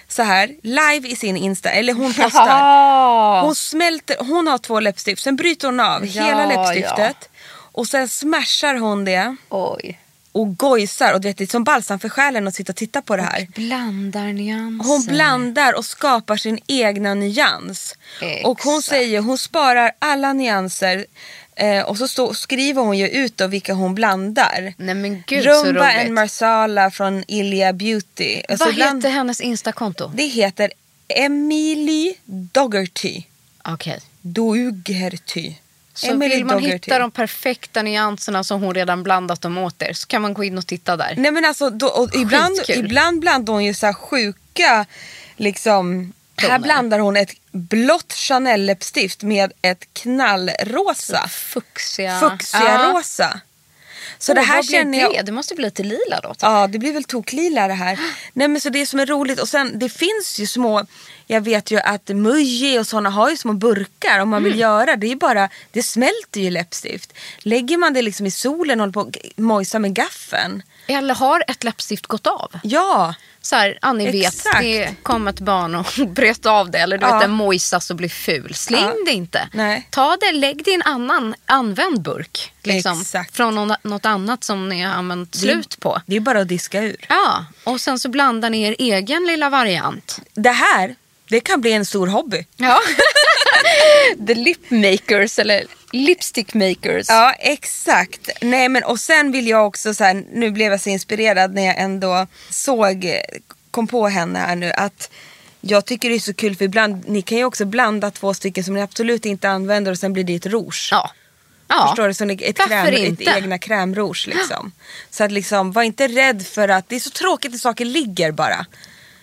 Så 0.08 0.22
här, 0.22 0.50
live 0.62 1.08
i 1.08 1.16
sin 1.16 1.36
Insta. 1.36 1.70
Eller 1.70 1.92
hon 1.92 2.14
postar. 2.22 3.42
Hon 3.42 3.54
smälter, 3.54 4.16
hon 4.20 4.46
har 4.46 4.58
två 4.58 4.80
läppstift. 4.80 5.22
Sen 5.22 5.36
bryter 5.36 5.68
hon 5.68 5.80
av 5.80 6.06
Ja, 6.06 6.22
hela 6.24 6.46
läppstiftet. 6.46 7.28
Och 7.72 7.86
sen 7.86 8.08
smashar 8.08 8.74
hon 8.74 9.04
det. 9.04 9.36
Oj. 9.48 10.00
Och 10.32 10.56
gojsar. 10.58 11.12
Och 11.14 11.20
du 11.20 11.28
vet, 11.28 11.38
det 11.38 11.44
är 11.44 11.48
som 11.48 11.64
balsam 11.64 11.98
för 11.98 12.08
själen 12.08 12.48
att 12.48 12.54
sitta 12.54 12.72
och 12.72 12.76
titta 12.76 13.02
på 13.02 13.16
det 13.16 13.22
här. 13.22 13.46
Blandar 13.54 14.32
nyanser. 14.32 14.88
Hon 14.88 15.04
blandar 15.06 15.72
och 15.78 15.84
skapar 15.84 16.36
sin 16.36 16.58
egna 16.66 17.14
nyans. 17.14 17.94
Och 18.44 18.62
hon 18.62 18.78
Exakt. 18.78 18.84
säger, 18.90 19.20
hon 19.20 19.38
sparar 19.38 19.92
alla 19.98 20.32
nyanser. 20.32 21.06
Eh, 21.58 21.82
och 21.82 21.98
så 21.98 22.08
stå, 22.08 22.34
skriver 22.34 22.82
hon 22.82 22.98
ju 22.98 23.08
ut 23.08 23.36
då 23.36 23.46
vilka 23.46 23.72
hon 23.74 23.94
blandar. 23.94 24.74
Nej 24.76 24.94
men 24.94 25.22
gud 25.26 25.44
så 25.44 25.50
Rumba 25.64 25.80
roligt. 25.80 26.00
and 26.06 26.14
Marsala 26.14 26.90
från 26.90 27.24
Ilia 27.28 27.72
Beauty. 27.72 28.42
Alltså 28.48 28.64
Vad 28.64 28.72
ibland- 28.74 29.04
heter 29.04 29.10
hennes 29.14 29.40
instakonto? 29.40 30.10
Det 30.14 30.26
heter 30.26 30.72
Emily 31.08 32.14
Dougherty. 32.24 33.22
Okej. 33.64 34.00
Dougherty. 34.20 35.54
Så 35.94 36.16
vill 36.16 36.44
man 36.44 36.62
hitta 36.62 36.98
de 36.98 37.10
perfekta 37.10 37.82
nyanserna 37.82 38.44
som 38.44 38.62
hon 38.62 38.74
redan 38.74 39.02
blandat 39.02 39.40
dem 39.40 39.58
åt 39.58 39.82
er 39.82 39.92
så 39.92 40.06
kan 40.06 40.22
man 40.22 40.34
gå 40.34 40.44
in 40.44 40.58
och 40.58 40.66
titta 40.66 40.96
där. 40.96 41.14
Nej 41.16 41.30
men 41.30 41.44
alltså, 41.44 41.70
då, 41.70 42.08
ibland, 42.14 42.56
ibland 42.68 43.20
blandar 43.20 43.52
hon 43.52 43.64
ju 43.64 43.74
så 43.74 43.86
här 43.86 43.92
sjuka, 43.92 44.86
liksom. 45.36 46.12
Här 46.42 46.58
blandar 46.58 46.98
hon 46.98 47.16
ett 47.16 47.30
blått 47.52 48.12
Chanel 48.12 48.66
läppstift 48.66 49.22
med 49.22 49.52
ett 49.62 49.84
knallrosa. 49.92 51.28
Fuchsia. 51.28 52.20
Fuchsia 52.20 52.60
Ja. 52.64 52.92
rosa. 52.94 53.40
Så 54.18 54.32
Åh, 54.32 54.36
det 54.36 54.42
här 54.42 54.62
känner 54.62 54.98
jag. 55.00 55.12
det? 55.12 55.22
Det 55.22 55.32
måste 55.32 55.54
bli 55.54 55.64
lite 55.64 55.82
lila 55.82 56.20
då. 56.22 56.28
typ. 56.28 56.42
Ja, 56.42 56.66
det 56.66 56.78
blir 56.78 56.92
väl 56.92 57.04
toklila 57.04 57.68
det 57.68 57.74
här. 57.74 57.98
Nej 58.32 58.48
men 58.48 58.60
så 58.60 58.68
det 58.70 58.86
som 58.86 59.00
är 59.00 59.06
roligt 59.06 59.40
och 59.40 59.48
sen 59.48 59.78
det 59.78 59.88
finns 59.88 60.38
ju 60.38 60.46
små, 60.46 60.86
jag 61.26 61.40
vet 61.40 61.70
ju 61.70 61.80
att 61.80 62.08
Muji 62.08 62.78
och 62.78 62.86
sådana 62.86 63.10
har 63.10 63.30
ju 63.30 63.36
små 63.36 63.52
burkar 63.52 64.18
om 64.20 64.28
man 64.28 64.38
Mm. 64.42 64.50
vill 64.52 64.60
göra. 64.60 64.96
Det 64.96 65.12
är 65.12 65.16
bara, 65.16 65.48
det 65.72 65.82
smälter 65.82 66.40
ju 66.40 66.50
läppstift. 66.50 67.12
Lägger 67.38 67.76
man 67.76 67.92
det 67.94 68.02
liksom 68.02 68.26
i 68.26 68.30
solen 68.30 68.80
och 68.80 68.82
håller 68.82 68.92
på 68.92 69.00
och 69.00 69.16
mojsar 69.36 69.78
med 69.78 69.94
gaffeln. 69.94 70.62
Eller 70.86 71.14
har 71.14 71.44
ett 71.48 71.64
läppstift 71.64 72.06
gått 72.06 72.26
av? 72.26 72.52
Ja, 72.62 73.14
Så 73.40 73.56
här, 73.56 73.78
ja, 73.82 73.92
ni 73.92 74.10
vet, 74.10 74.34
Exakt. 74.34 74.60
det 74.60 74.94
kom 75.02 75.28
ett 75.28 75.40
barn 75.40 75.74
och 75.74 75.86
bröt 76.08 76.46
av 76.46 76.70
det. 76.70 76.78
Eller 76.78 76.98
du 76.98 77.06
Ja. 77.06 77.12
vet, 77.12 77.20
den 77.20 77.30
mojsas 77.30 77.90
och 77.90 77.96
blir 77.96 78.08
ful. 78.08 78.54
Släng 78.54 78.82
Ja. 78.84 78.94
det 79.06 79.12
inte. 79.12 79.48
Nej. 79.52 79.88
Ta 79.90 80.16
det, 80.20 80.32
lägg 80.32 80.64
det 80.64 80.70
i 80.70 80.74
en 80.74 80.82
annan 80.82 81.34
använd 81.46 82.02
burk. 82.02 82.52
Liksom, 82.62 83.00
Exakt. 83.00 83.36
Från 83.36 83.54
någon, 83.54 83.74
något 83.82 84.06
annat 84.06 84.44
som 84.44 84.68
ni 84.68 84.82
har 84.82 84.92
använt 84.94 85.34
slut 85.34 85.80
på. 85.80 86.00
det 86.06 86.16
är 86.16 86.20
bara 86.20 86.40
att 86.40 86.48
diska 86.48 86.80
ur. 86.82 86.96
Ja, 87.08 87.44
och 87.64 87.80
sen 87.80 87.98
så 87.98 88.08
blandar 88.08 88.50
ni 88.50 88.62
er 88.62 88.76
egen 88.78 89.24
lilla 89.26 89.50
variant. 89.50 90.20
Det 90.34 90.50
här, 90.50 90.94
det 91.28 91.40
kan 91.40 91.60
bli 91.60 91.72
en 91.72 91.86
stor 91.86 92.06
hobby. 92.06 92.46
Ja. 92.56 92.78
The 94.26 94.34
lip 94.34 94.70
makers 94.70 95.38
eller 95.38 95.64
lipstick 95.92 96.54
makers. 96.54 97.06
Ja, 97.08 97.32
exakt. 97.32 98.30
Nej, 98.40 98.68
men 98.68 98.84
och 98.84 99.00
sen 99.00 99.32
vill 99.32 99.48
jag 99.48 99.66
också 99.66 99.94
så 99.94 100.04
här, 100.04 100.24
nu 100.32 100.50
blev 100.50 100.72
jag 100.72 100.80
så 100.80 100.90
inspirerad 100.90 101.54
när 101.54 101.66
jag 101.66 101.78
ändå 101.78 102.26
såg, 102.50 103.20
kom 103.70 103.86
på 103.86 104.08
henne 104.08 104.38
här 104.38 104.56
nu 104.56 104.72
att 104.72 105.10
jag 105.60 105.84
tycker 105.84 106.08
det 106.08 106.14
är 106.14 106.20
så 106.20 106.34
kul 106.34 106.56
för 106.56 106.64
ibland, 106.64 107.08
ni 107.08 107.22
kan 107.22 107.38
ju 107.38 107.44
också 107.44 107.64
blanda 107.64 108.10
två 108.10 108.34
stycken 108.34 108.64
som 108.64 108.74
ni 108.74 108.82
absolut 108.82 109.26
inte 109.26 109.48
använder 109.48 109.92
och 109.92 109.98
sen 109.98 110.12
blir 110.12 110.24
det 110.24 110.34
ett 110.34 110.46
rouge. 110.46 110.88
Ja. 110.90 111.10
ja. 111.68 111.88
Förstår 111.88 112.08
du? 112.08 112.14
Som 112.14 112.30
ett, 112.30 112.58
kräm, 112.58 112.94
ett 112.94 113.20
egna 113.20 113.58
krämrouge 113.58 114.26
liksom. 114.26 114.72
Så 115.10 115.24
att 115.24 115.32
liksom, 115.32 115.72
var 115.72 115.82
inte 115.82 116.08
rädd 116.08 116.46
för 116.46 116.68
att, 116.68 116.88
det 116.88 116.96
är 116.96 117.00
så 117.00 117.10
tråkigt 117.10 117.50
när 117.50 117.58
saker 117.58 117.84
ligger 117.84 118.32
bara. 118.32 118.66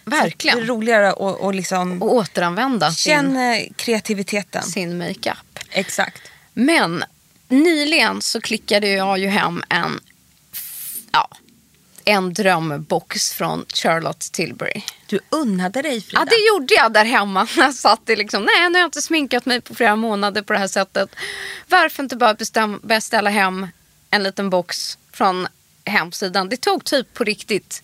Verkligen. 0.06 0.58
Det 0.58 0.64
är 0.64 0.68
roligare 0.68 1.10
att 1.10 1.18
och 1.18 1.54
liksom, 1.56 2.02
Och 2.02 2.14
återanvända 2.16 2.92
känn 2.92 3.36
sin, 3.36 3.74
kreativiteten. 3.74 4.64
sin 4.64 4.98
makeup. 4.98 5.60
Exakt. 5.70 6.22
Men 6.54 7.04
nyligen 7.48 8.22
så 8.22 8.42
klickade 8.42 8.88
jag 8.88 9.18
ju 9.20 9.28
hem 9.28 9.64
en, 9.70 10.00
ja, 11.12 11.28
en 12.06 12.34
drömbox 12.34 13.34
från 13.34 13.66
Charlotte 13.74 14.32
Tilbury. 14.32 14.82
Du 15.06 15.20
unnade 15.30 15.82
dig 15.82 16.02
Frida. 16.02 16.22
Ja, 16.22 16.26
det 16.26 16.48
gjorde 16.48 16.74
jag 16.74 16.94
där 16.94 17.06
hemma. 17.06 17.48
när 17.58 17.64
Jag 17.64 17.74
satt 17.74 18.10
i 18.10 18.16
liksom, 18.16 18.44
nej, 18.44 18.70
nu 18.70 18.74
har 18.74 18.80
jag 18.80 18.88
inte 18.88 19.02
sminkat 19.02 19.46
mig 19.46 19.62
på 19.62 19.76
flera 19.76 19.96
månader 19.96 20.42
på 20.42 20.54
det 20.54 20.60
här 20.60 20.68
sättet. 20.68 21.16
Varför 21.68 22.04
inte 22.04 22.16
bara 22.16 22.34
bestäm, 22.34 22.80
beställa 22.84 23.30
hem 23.30 23.68
en 24.10 24.24
liten 24.24 24.50
box 24.50 24.98
från 25.12 25.48
hemsidan? 25.86 26.50
Det 26.50 26.58
tog 26.58 26.84
typ 26.86 27.14
på 27.14 27.24
riktigt 27.24 27.84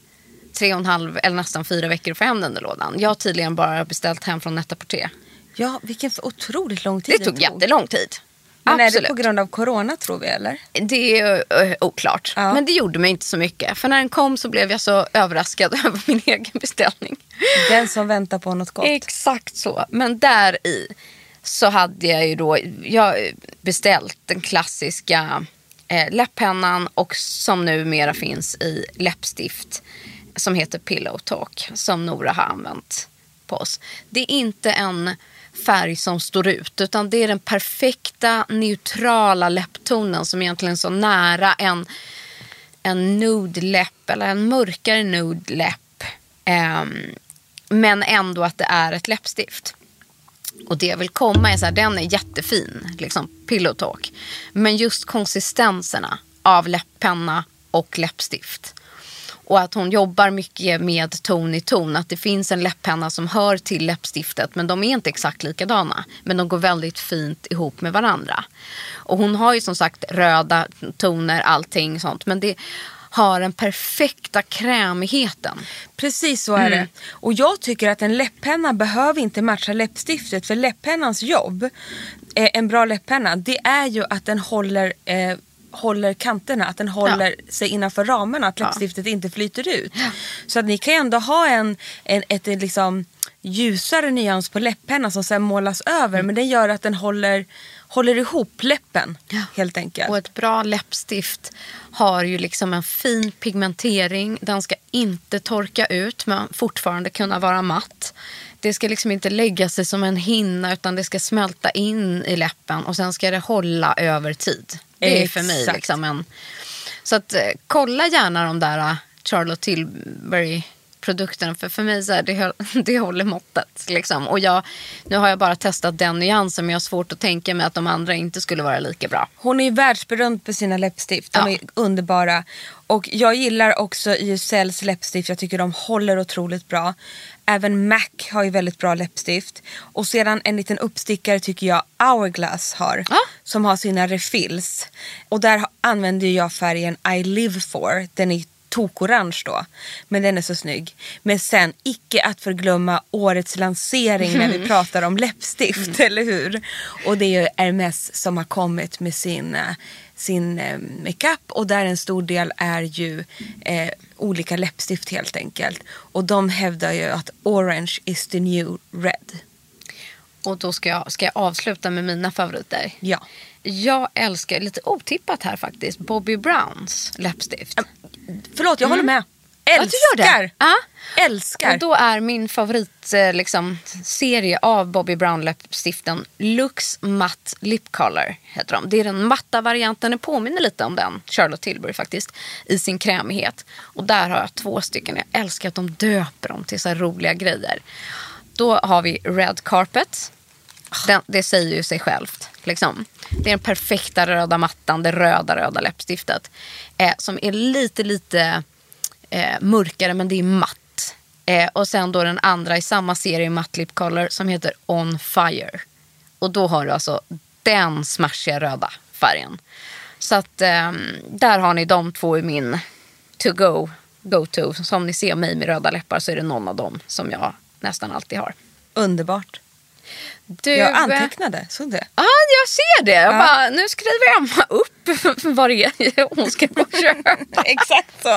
tre 0.59 0.73
och 0.73 0.79
en 0.79 0.85
halv 0.85 1.19
eller 1.23 1.35
nästan 1.35 1.65
fyra 1.65 1.87
veckor 1.87 2.11
att 2.11 2.17
få 2.17 2.23
hem 2.23 2.41
den 2.41 2.53
där 2.53 2.61
lådan. 2.61 2.95
Jag 2.97 3.09
har 3.09 3.15
tydligen 3.15 3.55
bara 3.55 3.85
beställt 3.85 4.23
hem 4.23 4.41
från 4.41 4.55
Net-a-Porter. 4.55 5.09
Ja, 5.55 5.79
vilken 5.83 6.11
otroligt 6.23 6.85
lång 6.85 7.01
tid 7.01 7.15
Det 7.19 7.25
tog 7.25 7.41
jättelång 7.41 7.87
tid. 7.87 8.15
Men 8.63 8.79
är 8.79 8.85
Absolut. 8.85 9.03
det 9.03 9.15
på 9.15 9.21
grund 9.21 9.39
av 9.39 9.47
corona 9.47 9.95
tror 9.95 10.19
vi 10.19 10.27
eller? 10.27 10.61
Det 10.71 11.19
är 11.19 11.35
uh, 11.35 11.73
oklart. 11.81 12.33
Ja. 12.35 12.53
Men 12.53 12.65
det 12.65 12.71
gjorde 12.71 12.99
mig 12.99 13.11
inte 13.11 13.25
så 13.25 13.37
mycket. 13.37 13.77
För 13.77 13.89
när 13.89 13.97
den 13.97 14.09
kom 14.09 14.37
så 14.37 14.49
blev 14.49 14.71
jag 14.71 14.81
så 14.81 15.07
överraskad 15.13 15.73
över 15.85 16.01
min 16.05 16.21
egen 16.25 16.51
beställning. 16.53 17.15
Den 17.69 17.87
som 17.87 18.07
väntar 18.07 18.39
på 18.39 18.53
något 18.53 18.71
gott. 18.71 18.85
Exakt 18.87 19.55
så. 19.55 19.85
Men 19.89 20.19
där 20.19 20.67
i 20.67 20.87
så 21.43 21.69
hade 21.69 22.07
jag 22.07 22.27
ju 22.27 22.35
då 22.35 22.57
jag 22.83 23.15
beställt 23.61 24.17
den 24.25 24.41
klassiska 24.41 25.45
eh, 25.87 26.11
läpppennan 26.11 26.89
och 26.93 27.15
som 27.15 27.65
numera 27.65 28.13
finns 28.13 28.55
i 28.55 28.85
läppstift 28.93 29.83
som 30.39 30.55
heter 30.55 30.79
Pillow 30.79 31.17
Talk 31.17 31.69
som 31.73 32.05
Nora 32.05 32.31
har 32.31 32.43
använt 32.43 33.07
på 33.47 33.55
oss. 33.55 33.79
Det 34.09 34.19
är 34.19 34.31
inte 34.31 34.71
en 34.71 35.15
färg 35.65 35.95
som 35.95 36.19
står 36.19 36.47
ut 36.47 36.81
utan 36.81 37.09
det 37.09 37.17
är 37.17 37.27
den 37.27 37.39
perfekta 37.39 38.45
neutrala 38.49 39.49
läpptonen 39.49 40.25
som 40.25 40.41
egentligen 40.41 40.71
är 40.71 40.77
så 40.77 40.89
nära 40.89 41.53
en 41.53 41.85
en 42.83 43.19
nude 43.19 43.61
läpp 43.61 44.09
eller 44.09 44.27
en 44.27 44.47
mörkare 44.47 45.03
nude 45.03 45.55
läpp. 45.55 46.03
Um, 46.03 46.05
ehm, 46.45 47.15
men 47.69 48.03
ändå 48.03 48.43
att 48.43 48.57
det 48.57 48.67
är 48.69 48.93
ett 48.93 49.07
läppstift. 49.07 49.75
Och 50.67 50.77
det 50.77 50.85
jag 50.85 50.97
vill 50.97 51.09
komma 51.09 51.51
är 51.51 51.57
så 51.57 51.65
här, 51.65 51.71
den 51.71 51.97
är 51.97 52.13
jättefin, 52.13 52.95
liksom 52.99 53.29
pillow 53.47 53.73
talk. 53.73 54.11
Men 54.51 54.77
just 54.77 55.05
konsistenserna 55.05 56.19
av 56.41 56.67
läpppenna 56.67 57.43
och 57.71 57.99
läppstift. 57.99 58.75
Och 59.49 59.59
att 59.59 59.73
hon 59.73 59.91
jobbar 59.91 60.29
mycket 60.29 60.81
med 60.81 61.23
ton 61.23 61.55
i 61.55 61.61
ton. 61.61 61.95
Att 61.95 62.09
det 62.09 62.17
finns 62.17 62.51
en 62.51 62.63
läpppenna 62.63 63.09
som 63.09 63.27
hör 63.27 63.57
till 63.57 63.85
läppstiftet 63.85 64.55
men 64.55 64.67
de 64.67 64.83
är 64.83 64.89
inte 64.89 65.09
exakt 65.09 65.43
likadana. 65.43 66.05
Men 66.23 66.37
de 66.37 66.47
går 66.47 66.57
väldigt 66.57 66.99
fint 66.99 67.47
ihop 67.49 67.81
med 67.81 67.93
varandra. 67.93 68.43
Och 68.93 69.17
hon 69.17 69.35
har 69.35 69.53
ju 69.53 69.61
som 69.61 69.75
sagt 69.75 70.03
röda 70.09 70.67
toner, 70.97 71.41
allting 71.41 71.99
sånt. 71.99 72.25
Men 72.25 72.39
det 72.39 72.55
har 73.11 73.39
den 73.39 73.53
perfekta 73.53 74.41
krämigheten. 74.41 75.59
Precis 75.95 76.43
så 76.43 76.55
är 76.55 76.67
Mm. 76.67 76.79
det. 76.79 76.87
Och 77.09 77.33
jag 77.33 77.59
tycker 77.59 77.89
att 77.89 78.01
en 78.01 78.17
läpppenna 78.17 78.73
behöver 78.73 79.21
inte 79.21 79.41
matcha 79.41 79.73
läppstiftet. 79.73 80.45
För 80.45 80.55
läpppennans 80.55 81.23
jobb, 81.23 81.63
eh, 82.35 82.49
en 82.53 82.67
bra 82.67 82.85
läpppenna, 82.85 83.35
det 83.35 83.57
är 83.63 83.85
ju 83.87 84.03
att 84.09 84.25
den 84.25 84.39
håller 84.39 84.93
eh, 85.05 85.37
håller 85.71 86.13
kanterna, 86.13 86.65
att 86.65 86.77
den 86.77 86.87
håller 86.87 87.35
sig 87.49 87.67
innanför 87.67 88.05
ramarna, 88.05 88.47
att 88.47 88.59
läppstiftet 88.59 89.07
inte 89.07 89.29
flyter 89.29 89.67
ut. 89.67 89.93
Så 90.47 90.59
att 90.59 90.65
ni 90.65 90.77
kan 90.77 90.93
ändå 90.93 91.17
ha 91.17 91.47
en, 91.47 91.77
en 92.03 92.23
ett 92.27 92.47
eh, 92.47 92.57
liksom 92.57 93.05
ljusare 93.41 94.11
nyans 94.11 94.49
på 94.49 94.59
läppennan 94.59 95.11
som 95.11 95.23
sen 95.23 95.41
målas 95.41 95.81
över. 95.81 96.19
Mm. 96.19 96.25
Men 96.25 96.35
det 96.35 96.41
gör 96.41 96.69
att 96.69 96.81
den 96.81 96.93
håller, 96.93 97.45
håller 97.87 98.15
ihop 98.15 98.63
läppen 98.63 99.17
helt 99.55 99.77
enkelt. 99.77 100.09
Och 100.09 100.17
ett 100.17 100.33
bra 100.33 100.63
läppstift 100.63 101.51
har 101.91 102.23
ju 102.23 102.37
liksom 102.37 102.73
en 102.73 102.83
fin 102.83 103.31
pigmentering. 103.31 104.37
Den 104.41 104.61
ska 104.61 104.75
inte 104.91 105.39
torka 105.39 105.85
ut 105.85 106.25
men 106.25 106.47
fortfarande 106.51 107.09
kunna 107.09 107.39
vara 107.39 107.61
matt. 107.61 108.13
Det 108.59 108.73
ska 108.73 108.87
liksom 108.87 109.11
inte 109.11 109.29
lägga 109.29 109.69
sig 109.69 109.85
som 109.85 110.03
en 110.03 110.15
hinna 110.15 110.73
utan 110.73 110.95
det 110.95 111.03
ska 111.03 111.19
smälta 111.19 111.69
in 111.69 112.23
i 112.25 112.35
läppen 112.35 112.85
och 112.85 112.95
sen 112.95 113.13
ska 113.13 113.31
det 113.31 113.39
hålla 113.39 113.93
över 113.93 114.33
tid. 114.33 114.79
Det 114.99 115.23
är 115.23 115.27
för 115.27 115.43
mig 115.43 115.59
Exakt. 115.59 115.75
liksom 115.77 116.03
en... 116.03 116.25
Så 117.03 117.15
att 117.15 117.33
eh, 117.33 117.41
kolla 117.67 118.07
gärna 118.07 118.45
de 118.45 118.59
där 118.59 118.77
eh, 118.77 118.95
Charlotte 119.23 119.61
Tilbury 119.61 120.63
produkterna 121.01 121.55
för 121.55 121.69
för 121.69 121.83
mig 121.83 122.03
så 122.03 122.13
är 122.13 122.23
det, 122.23 122.53
det 122.85 122.99
håller 122.99 123.25
måttet. 123.25 123.85
Liksom. 123.87 124.27
Och 124.27 124.39
jag, 124.39 124.63
nu 125.05 125.17
har 125.17 125.27
jag 125.29 125.39
bara 125.39 125.55
testat 125.55 125.97
den 125.97 126.19
nyansen 126.19 126.65
men 126.65 126.73
jag 126.73 126.75
har 126.75 126.79
svårt 126.79 127.11
att 127.11 127.19
tänka 127.19 127.53
mig 127.53 127.65
att 127.65 127.73
de 127.73 127.87
andra 127.87 128.13
inte 128.15 128.41
skulle 128.41 128.63
vara 128.63 128.79
lika 128.79 129.07
bra. 129.07 129.29
Hon 129.35 129.59
är 129.59 129.71
världsberömd 129.71 130.45
på 130.45 130.53
sina 130.53 130.77
läppstift. 130.77 131.33
De 131.33 131.39
Ja. 131.39 131.49
är 131.49 131.59
underbara. 131.73 132.43
Och 132.89 133.09
jag 133.11 133.35
gillar 133.35 133.79
också 133.79 134.15
YSLs 134.15 134.81
läppstift. 134.81 135.29
Jag 135.29 135.37
tycker 135.37 135.57
de 135.57 135.71
håller 135.71 136.19
otroligt 136.19 136.67
bra. 136.67 136.93
Även 137.45 137.87
MAC 137.87 138.09
har 138.31 138.43
ju 138.43 138.49
väldigt 138.49 138.77
bra 138.77 138.95
läppstift. 138.95 139.63
Och 139.77 140.07
sedan 140.07 140.41
en 140.43 140.57
liten 140.57 140.79
uppstickare 140.79 141.39
tycker 141.39 141.67
jag 141.67 141.83
Hourglass 141.99 142.73
har. 142.73 143.03
Ja. 143.09 143.17
Som 143.43 143.65
har 143.65 143.75
sina 143.75 144.07
refills. 144.07 144.87
Och 145.29 145.39
där 145.39 145.65
använder 145.81 146.27
jag 146.27 146.53
färgen 146.53 146.97
I 147.15 147.23
live 147.23 147.59
for. 147.59 148.07
Den 148.13 148.31
är 148.31 148.43
tokorange 148.69 149.41
då. 149.45 149.65
Men 150.07 150.21
den 150.21 150.37
är 150.37 150.41
så 150.41 150.55
snygg. 150.55 150.95
Men 151.21 151.39
sen, 151.39 151.73
icke 151.83 152.21
att 152.21 152.41
förglömma 152.41 153.03
årets 153.11 153.55
lansering 153.55 154.37
när 154.37 154.57
vi 154.57 154.67
pratar 154.67 155.01
om 155.01 155.17
läppstift, 155.17 155.99
eller 155.99 156.23
hur? 156.23 156.61
Och 157.05 157.17
det 157.17 157.25
är 157.25 157.41
ju 157.41 157.47
Hermes 157.57 158.15
som 158.15 158.37
har 158.37 158.43
kommit 158.43 158.99
med 158.99 159.15
sin, 159.15 159.55
eh, 159.55 159.75
sin 160.15 160.59
eh, 160.59 160.77
makeup 161.03 161.51
och 161.51 161.67
där 161.67 161.85
en 161.85 161.97
stor 161.97 162.21
del 162.21 162.51
är 162.57 162.81
ju 162.81 163.23
eh, 163.61 163.89
olika 164.17 164.57
läppstift 164.57 165.09
helt 165.09 165.35
enkelt. 165.35 165.83
Och 165.89 166.23
de 166.23 166.49
hävdar 166.49 166.91
ju 166.91 167.05
att 167.05 167.29
orange 167.43 167.99
is 168.05 168.27
the 168.27 168.39
new 168.39 168.77
red. 168.91 169.39
Och 170.43 170.57
då 170.57 170.73
ska 170.73 170.89
jag, 170.89 171.11
ska 171.11 171.25
jag 171.25 171.31
avsluta 171.35 171.89
med 171.89 172.03
mina 172.03 172.31
favoriter. 172.31 172.93
Ja. 172.99 173.27
Jag 173.63 174.09
älskar, 174.13 174.59
lite 174.59 174.81
otippat 174.83 175.43
här 175.43 175.55
faktiskt, 175.55 175.99
Bobby 175.99 176.37
Browns 176.37 177.11
läppstift. 177.17 177.79
Förlåt, 178.55 178.81
jag 178.81 178.87
håller 178.87 179.03
med. 179.03 179.23
Älskar! 179.65 180.51
Ja. 180.57 180.75
Älskar! 181.17 181.73
Och 181.73 181.79
då 181.79 181.93
är 181.93 182.19
min 182.19 182.49
favorit 182.49 183.13
eh, 183.13 183.33
liksom, 183.33 183.77
serie 184.03 184.59
av 184.61 184.87
Bobby 184.87 185.15
Brown 185.15 185.41
läppstiften 185.41 186.25
Lux 186.37 187.01
Matte 187.01 187.51
Lip 187.59 187.91
Color. 187.91 188.35
Heter 188.43 188.75
de. 188.75 188.89
Det 188.89 188.99
är 188.99 189.03
den 189.03 189.27
matta 189.27 189.61
varianten. 189.61 190.11
Den 190.11 190.19
påminner 190.19 190.61
lite 190.61 190.85
om 190.85 190.95
den, 190.95 191.21
Charlotte 191.25 191.61
Tilbury 191.61 191.93
faktiskt, 191.93 192.31
i 192.65 192.79
sin 192.79 192.99
krämighet. 192.99 193.65
Och 193.79 194.03
där 194.03 194.29
har 194.29 194.37
jag 194.39 194.55
två 194.55 194.81
stycken. 194.81 195.15
Jag 195.15 195.41
älskar 195.41 195.69
att 195.69 195.75
de 195.75 195.91
döper 195.91 196.49
dem 196.49 196.63
till 196.63 196.79
så 196.79 196.89
här 196.89 196.95
roliga 196.95 197.33
grejer. 197.33 197.79
Då 198.53 198.75
har 198.75 199.01
vi 199.01 199.17
Red 199.23 199.63
Carpet. 199.63 200.31
Den, 201.07 201.21
det 201.27 201.43
säger 201.43 201.75
ju 201.75 201.83
sig 201.83 201.99
självt. 201.99 202.49
Liksom. 202.63 203.05
Det 203.29 203.49
är 203.49 203.51
den 203.51 203.59
perfekta 203.59 204.27
röda 204.27 204.57
mattan, 204.57 205.03
det 205.03 205.11
röda 205.11 205.55
röda 205.55 205.81
läppstiftet. 205.81 206.51
Eh, 206.97 207.13
som 207.17 207.39
är 207.41 207.51
lite, 207.51 208.03
lite 208.03 208.63
eh, 209.29 209.55
mörkare 209.61 210.13
men 210.13 210.27
det 210.27 210.39
är 210.39 210.43
matt. 210.43 211.15
Eh, 211.45 211.69
och 211.73 211.87
sen 211.87 212.11
då 212.11 212.23
den 212.23 212.39
andra 212.41 212.77
i 212.77 212.81
samma 212.81 213.15
serie 213.15 213.49
matt 213.49 213.77
Lip 213.77 213.95
Color 213.95 214.27
som 214.31 214.47
heter 214.47 214.73
On 214.85 215.19
Fire. 215.19 215.79
Och 216.39 216.51
då 216.51 216.67
har 216.67 216.85
du 216.85 216.91
alltså 216.91 217.21
den 217.63 218.05
smashiga 218.05 218.59
röda 218.59 218.91
färgen. 219.11 219.61
Så 220.19 220.35
att 220.35 220.61
eh, 220.61 220.91
där 221.29 221.59
har 221.59 221.73
ni 221.73 221.85
de 221.85 222.11
två 222.11 222.37
i 222.37 222.41
min 222.41 222.79
to 223.37 223.51
go, 223.53 223.89
go 224.21 224.45
to. 224.45 224.73
Så 224.73 224.95
om 224.95 225.05
ni 225.05 225.13
ser 225.13 225.35
mig 225.35 225.55
med 225.55 225.67
röda 225.67 225.91
läppar 225.91 226.19
så 226.19 226.31
är 226.31 226.35
det 226.35 226.43
någon 226.43 226.67
av 226.67 226.75
dem 226.75 226.99
som 227.07 227.31
jag 227.31 227.53
nästan 227.79 228.11
alltid 228.11 228.39
har. 228.39 228.53
Underbart. 228.93 229.59
Du, 230.45 230.71
Jag 230.75 230.91
antecknade, 230.91 231.65
såg 231.69 231.91
du? 231.91 231.97
Ja, 232.15 232.23
jag 232.61 232.69
ser 232.69 233.03
det. 233.05 233.11
Jag 233.11 233.33
bara, 233.33 233.69
nu 233.69 233.89
skriver 233.89 234.37
Emma 234.37 234.65
upp 234.69 235.09
vad 235.43 235.69
det 235.69 235.83
är 235.83 236.35
hon 236.35 236.51
ska 236.51 236.65
gå 236.65 236.81
och 236.81 236.93
köpa. 237.01 237.37
Exakt 237.65 238.23
så. 238.23 238.29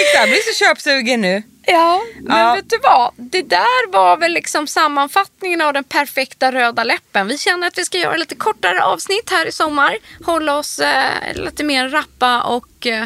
Exakt, 0.00 0.28
blir 0.28 0.52
så 0.52 0.64
köpsugen 0.64 1.20
nu. 1.20 1.42
Ja, 1.66 2.00
men 2.20 2.38
Ja. 2.38 2.54
vet 2.54 2.70
du 2.70 2.78
vad? 2.82 3.12
Det 3.16 3.42
där 3.42 3.92
var 3.92 4.16
väl 4.16 4.32
liksom 4.32 4.66
sammanfattningen 4.66 5.60
av 5.60 5.72
den 5.72 5.84
perfekta 5.84 6.52
röda 6.52 6.84
läppen. 6.84 7.28
Vi 7.28 7.38
känner 7.38 7.66
att 7.66 7.78
vi 7.78 7.84
ska 7.84 7.98
göra 7.98 8.16
lite 8.16 8.34
kortare 8.34 8.82
avsnitt 8.84 9.30
här 9.30 9.46
i 9.46 9.52
sommar. 9.52 9.98
Hålla 10.24 10.56
oss 10.56 10.78
eh, 10.78 11.34
lite 11.34 11.64
mer 11.64 11.88
rappa 11.88 12.42
och 12.42 12.86
eh, 12.86 13.04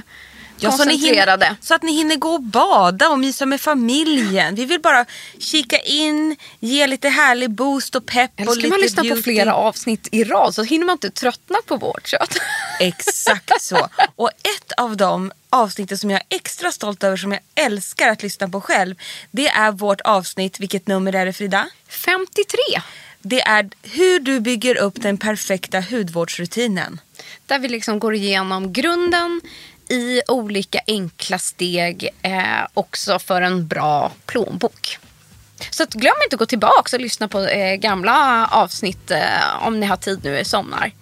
Ja, 0.58 0.72
så, 0.72 0.88
hinner, 0.88 1.56
så 1.60 1.74
att 1.74 1.82
ni 1.82 1.92
hinner 1.92 2.16
gå 2.16 2.28
och 2.28 2.42
bada 2.42 3.08
och 3.08 3.18
mysa 3.18 3.46
med 3.46 3.60
familjen. 3.60 4.54
Vi 4.54 4.64
vill 4.64 4.80
bara 4.80 5.04
kika 5.38 5.78
in, 5.78 6.36
ge 6.60 6.86
lite 6.86 7.08
härlig 7.08 7.50
boost 7.50 7.94
och 7.94 8.06
pepp 8.06 8.30
Eller 8.36 8.50
ska 8.50 8.56
lite 8.56 8.68
man 8.68 8.80
lyssna 8.80 9.02
beauty. 9.02 9.16
på 9.16 9.22
flera 9.22 9.54
avsnitt 9.54 10.08
i 10.12 10.24
rad 10.24 10.54
så 10.54 10.62
hinner 10.62 10.86
man 10.86 10.92
inte 10.92 11.10
tröttna 11.10 11.58
på 11.66 11.76
vårt 11.76 12.06
kött. 12.06 12.36
Exakt 12.80 13.62
så. 13.62 13.88
Och 14.16 14.30
ett 14.30 14.72
av 14.76 14.96
de 14.96 15.32
avsnitten 15.50 15.98
som 15.98 16.10
jag 16.10 16.20
är 16.20 16.36
extra 16.36 16.72
stolt 16.72 17.04
över, 17.04 17.16
som 17.16 17.32
jag 17.32 17.40
älskar 17.54 18.08
att 18.08 18.22
lyssna 18.22 18.48
på 18.48 18.60
själv. 18.60 18.94
Det 19.30 19.48
är 19.48 19.72
vårt 19.72 20.00
avsnitt, 20.00 20.60
vilket 20.60 20.86
nummer 20.86 21.14
är 21.14 21.26
det 21.26 21.32
Frida? 21.32 21.68
53. 21.88 22.58
Det 23.20 23.40
är 23.40 23.68
hur 23.82 24.20
du 24.20 24.40
bygger 24.40 24.76
upp 24.76 25.02
den 25.02 25.18
perfekta 25.18 25.80
hudvårdsrutinen. 25.80 27.00
Där 27.46 27.58
vi 27.58 27.68
liksom 27.68 27.98
går 27.98 28.14
igenom 28.14 28.72
grunden 28.72 29.40
i 29.88 30.22
olika 30.28 30.80
enkla 30.86 31.38
steg 31.38 32.08
eh, 32.22 32.66
också 32.74 33.18
för 33.18 33.42
en 33.42 33.66
bra 33.66 34.12
plånbok. 34.26 34.98
Så 35.70 35.82
att 35.82 35.94
glöm 35.94 36.14
inte 36.24 36.36
att 36.36 36.38
gå 36.38 36.46
tillbaka 36.46 36.96
och 36.96 37.00
lyssna 37.00 37.28
på 37.28 37.40
eh, 37.40 37.74
gamla 37.74 38.46
avsnitt 38.52 39.10
eh, 39.10 39.66
om 39.66 39.80
ni 39.80 39.86
har 39.86 39.96
tid 39.96 40.20
nu 40.24 40.38
i 40.38 40.44
sommar. 40.44 40.92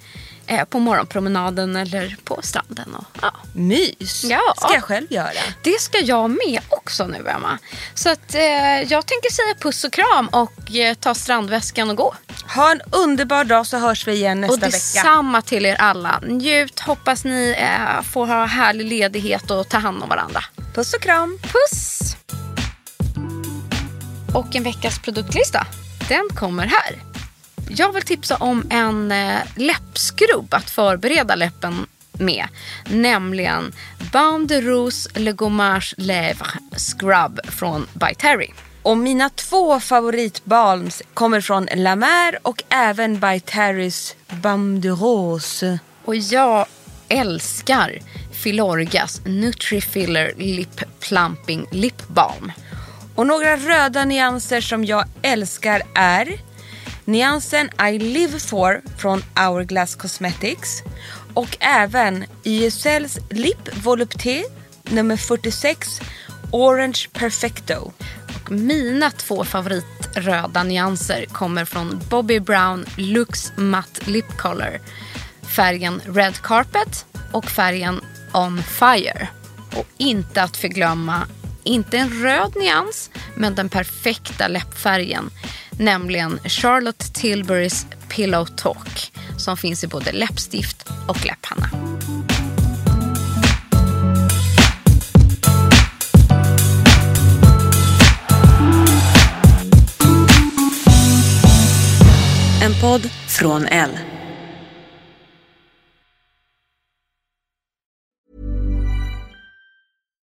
Eh, 0.47 0.65
på 0.65 0.79
morgonpromenaden 0.79 1.77
eller 1.77 2.17
på 2.25 2.41
stranden. 2.43 2.95
Och, 2.95 3.05
ja. 3.23 3.33
Mys! 3.53 4.25
Ja. 4.25 4.55
ska 4.57 4.75
jag 4.75 4.85
själv 4.85 5.13
göra. 5.13 5.31
Det 5.63 5.81
ska 5.81 5.99
jag 5.99 6.31
med 6.31 6.61
också 6.69 7.07
nu 7.07 7.29
Emma. 7.29 7.59
Så 7.95 8.11
att, 8.11 8.35
eh, 8.35 8.43
jag 8.83 9.07
tänker 9.07 9.33
säga 9.33 9.55
puss 9.61 9.85
och 9.85 9.93
kram 9.93 10.29
och 10.29 10.77
eh, 10.77 10.95
ta 10.95 11.15
strandväskan 11.15 11.91
och 11.91 11.97
gå. 11.97 12.15
Ha 12.55 12.71
en 12.73 12.81
underbar 12.93 13.45
dag 13.45 13.67
så 13.67 13.79
hörs 13.79 14.07
vi 14.07 14.13
igen 14.13 14.41
nästa 14.41 14.55
och 14.55 14.63
vecka. 14.63 14.71
detsamma 14.71 15.43
till 15.43 15.67
er 15.67 15.75
alla. 15.75 16.21
Njut, 16.23 16.81
hoppas 16.81 17.25
ni 17.25 17.57
eh, 17.59 18.03
får 18.03 18.27
ha 18.27 18.45
härlig 18.45 18.87
ledighet 18.87 19.51
och 19.51 19.69
ta 19.69 19.79
hand 19.79 20.03
om 20.03 20.09
varandra. 20.09 20.45
Puss 20.75 20.95
och 20.95 21.03
kram! 21.03 21.39
Puss! 21.43 22.01
Och 24.35 24.57
en 24.57 24.63
veckas 24.63 24.99
produktlista, 24.99 25.67
den 26.09 26.29
kommer 26.37 26.67
här. 26.67 27.14
Jag 27.69 27.93
vill 27.93 28.03
tipsa 28.03 28.37
om 28.37 28.67
en 28.71 29.13
eh, 29.13 29.41
läppskrubb 29.57 30.55
att 30.55 30.71
förbereda 30.71 31.35
läppen 31.35 31.87
med. 32.13 32.47
Nämligen 32.87 33.73
Bain 34.13 34.47
de 34.47 34.61
Rose 34.61 35.11
Le 35.15 35.33
Gommage 35.33 35.95
Lèvres 35.99 36.59
Scrub 36.77 37.41
från 37.49 37.87
By 37.93 38.15
Terry. 38.19 38.51
Och 38.83 38.99
mina 38.99 39.31
två 39.31 39.81
favoritbalms 39.81 41.03
kommer 41.15 41.41
från 41.41 41.69
La 41.75 41.97
Mer 41.97 42.39
och 42.43 42.63
även 42.69 43.21
by 43.21 43.41
Terrys 43.41 44.17
Bam 44.29 44.81
de 44.81 44.89
Rose. 44.89 45.79
Och 46.05 46.17
jag 46.17 46.67
älskar 47.09 47.99
Filorgas 48.33 49.21
Nutrifiller 49.25 50.33
Lip 50.37 51.01
Plumping 51.01 51.67
Lip 51.71 52.09
Balm. 52.09 52.53
Och 53.15 53.27
några 53.27 53.57
röda 53.57 54.05
nyanser 54.05 54.61
som 54.61 54.85
jag 54.85 55.05
älskar 55.23 55.83
är 55.95 56.39
nyansen 57.05 57.71
I 57.91 57.99
Live 57.99 58.39
For 58.39 58.83
från 58.99 59.23
Hourglass 59.37 59.95
Cosmetics 59.95 60.83
och 61.35 61.57
även 61.61 62.25
YSLs 62.45 63.19
Lip 63.31 63.85
Volupté 63.85 64.45
nummer 64.83 65.17
46 65.17 66.01
Orange 66.51 67.09
Perfecto. 67.13 67.93
Och 68.45 68.51
mina 68.51 69.11
två 69.11 69.45
favoritröda 69.45 70.63
nyanser 70.63 71.25
kommer 71.25 71.65
från 71.65 72.01
Bobbi 72.11 72.41
Brown 72.41 72.87
Lux 72.97 73.53
Matte 73.57 74.11
Lip 74.11 74.37
Color. 74.37 74.81
Färgen 75.57 76.01
Red 76.07 76.37
Carpet 76.43 77.07
och 77.33 77.45
färgen 77.45 78.01
On 78.33 78.63
Fire. 78.63 79.29
Och 79.77 79.87
inte 79.97 80.43
att 80.43 80.57
förglömma, 80.57 81.27
inte 81.65 81.99
en 81.99 82.23
röd 82.23 82.53
nyans, 82.57 83.11
men 83.37 83.55
den 83.55 83.69
perfekta 83.69 84.49
läppfärgen. 84.49 85.31
Nämligen 85.79 86.39
Charlotte 86.39 87.15
Tilburys 87.15 87.87
Pillow 88.09 88.45
Talk 88.45 89.13
som 89.37 89.57
finns 89.57 89.85
i 89.85 89.87
både 89.87 90.13
läppstift 90.13 90.89
och 91.09 91.27
läpphanna. 91.27 91.69
En 102.63 102.81
podd 102.81 103.11
från 103.29 103.67
L. 103.67 103.91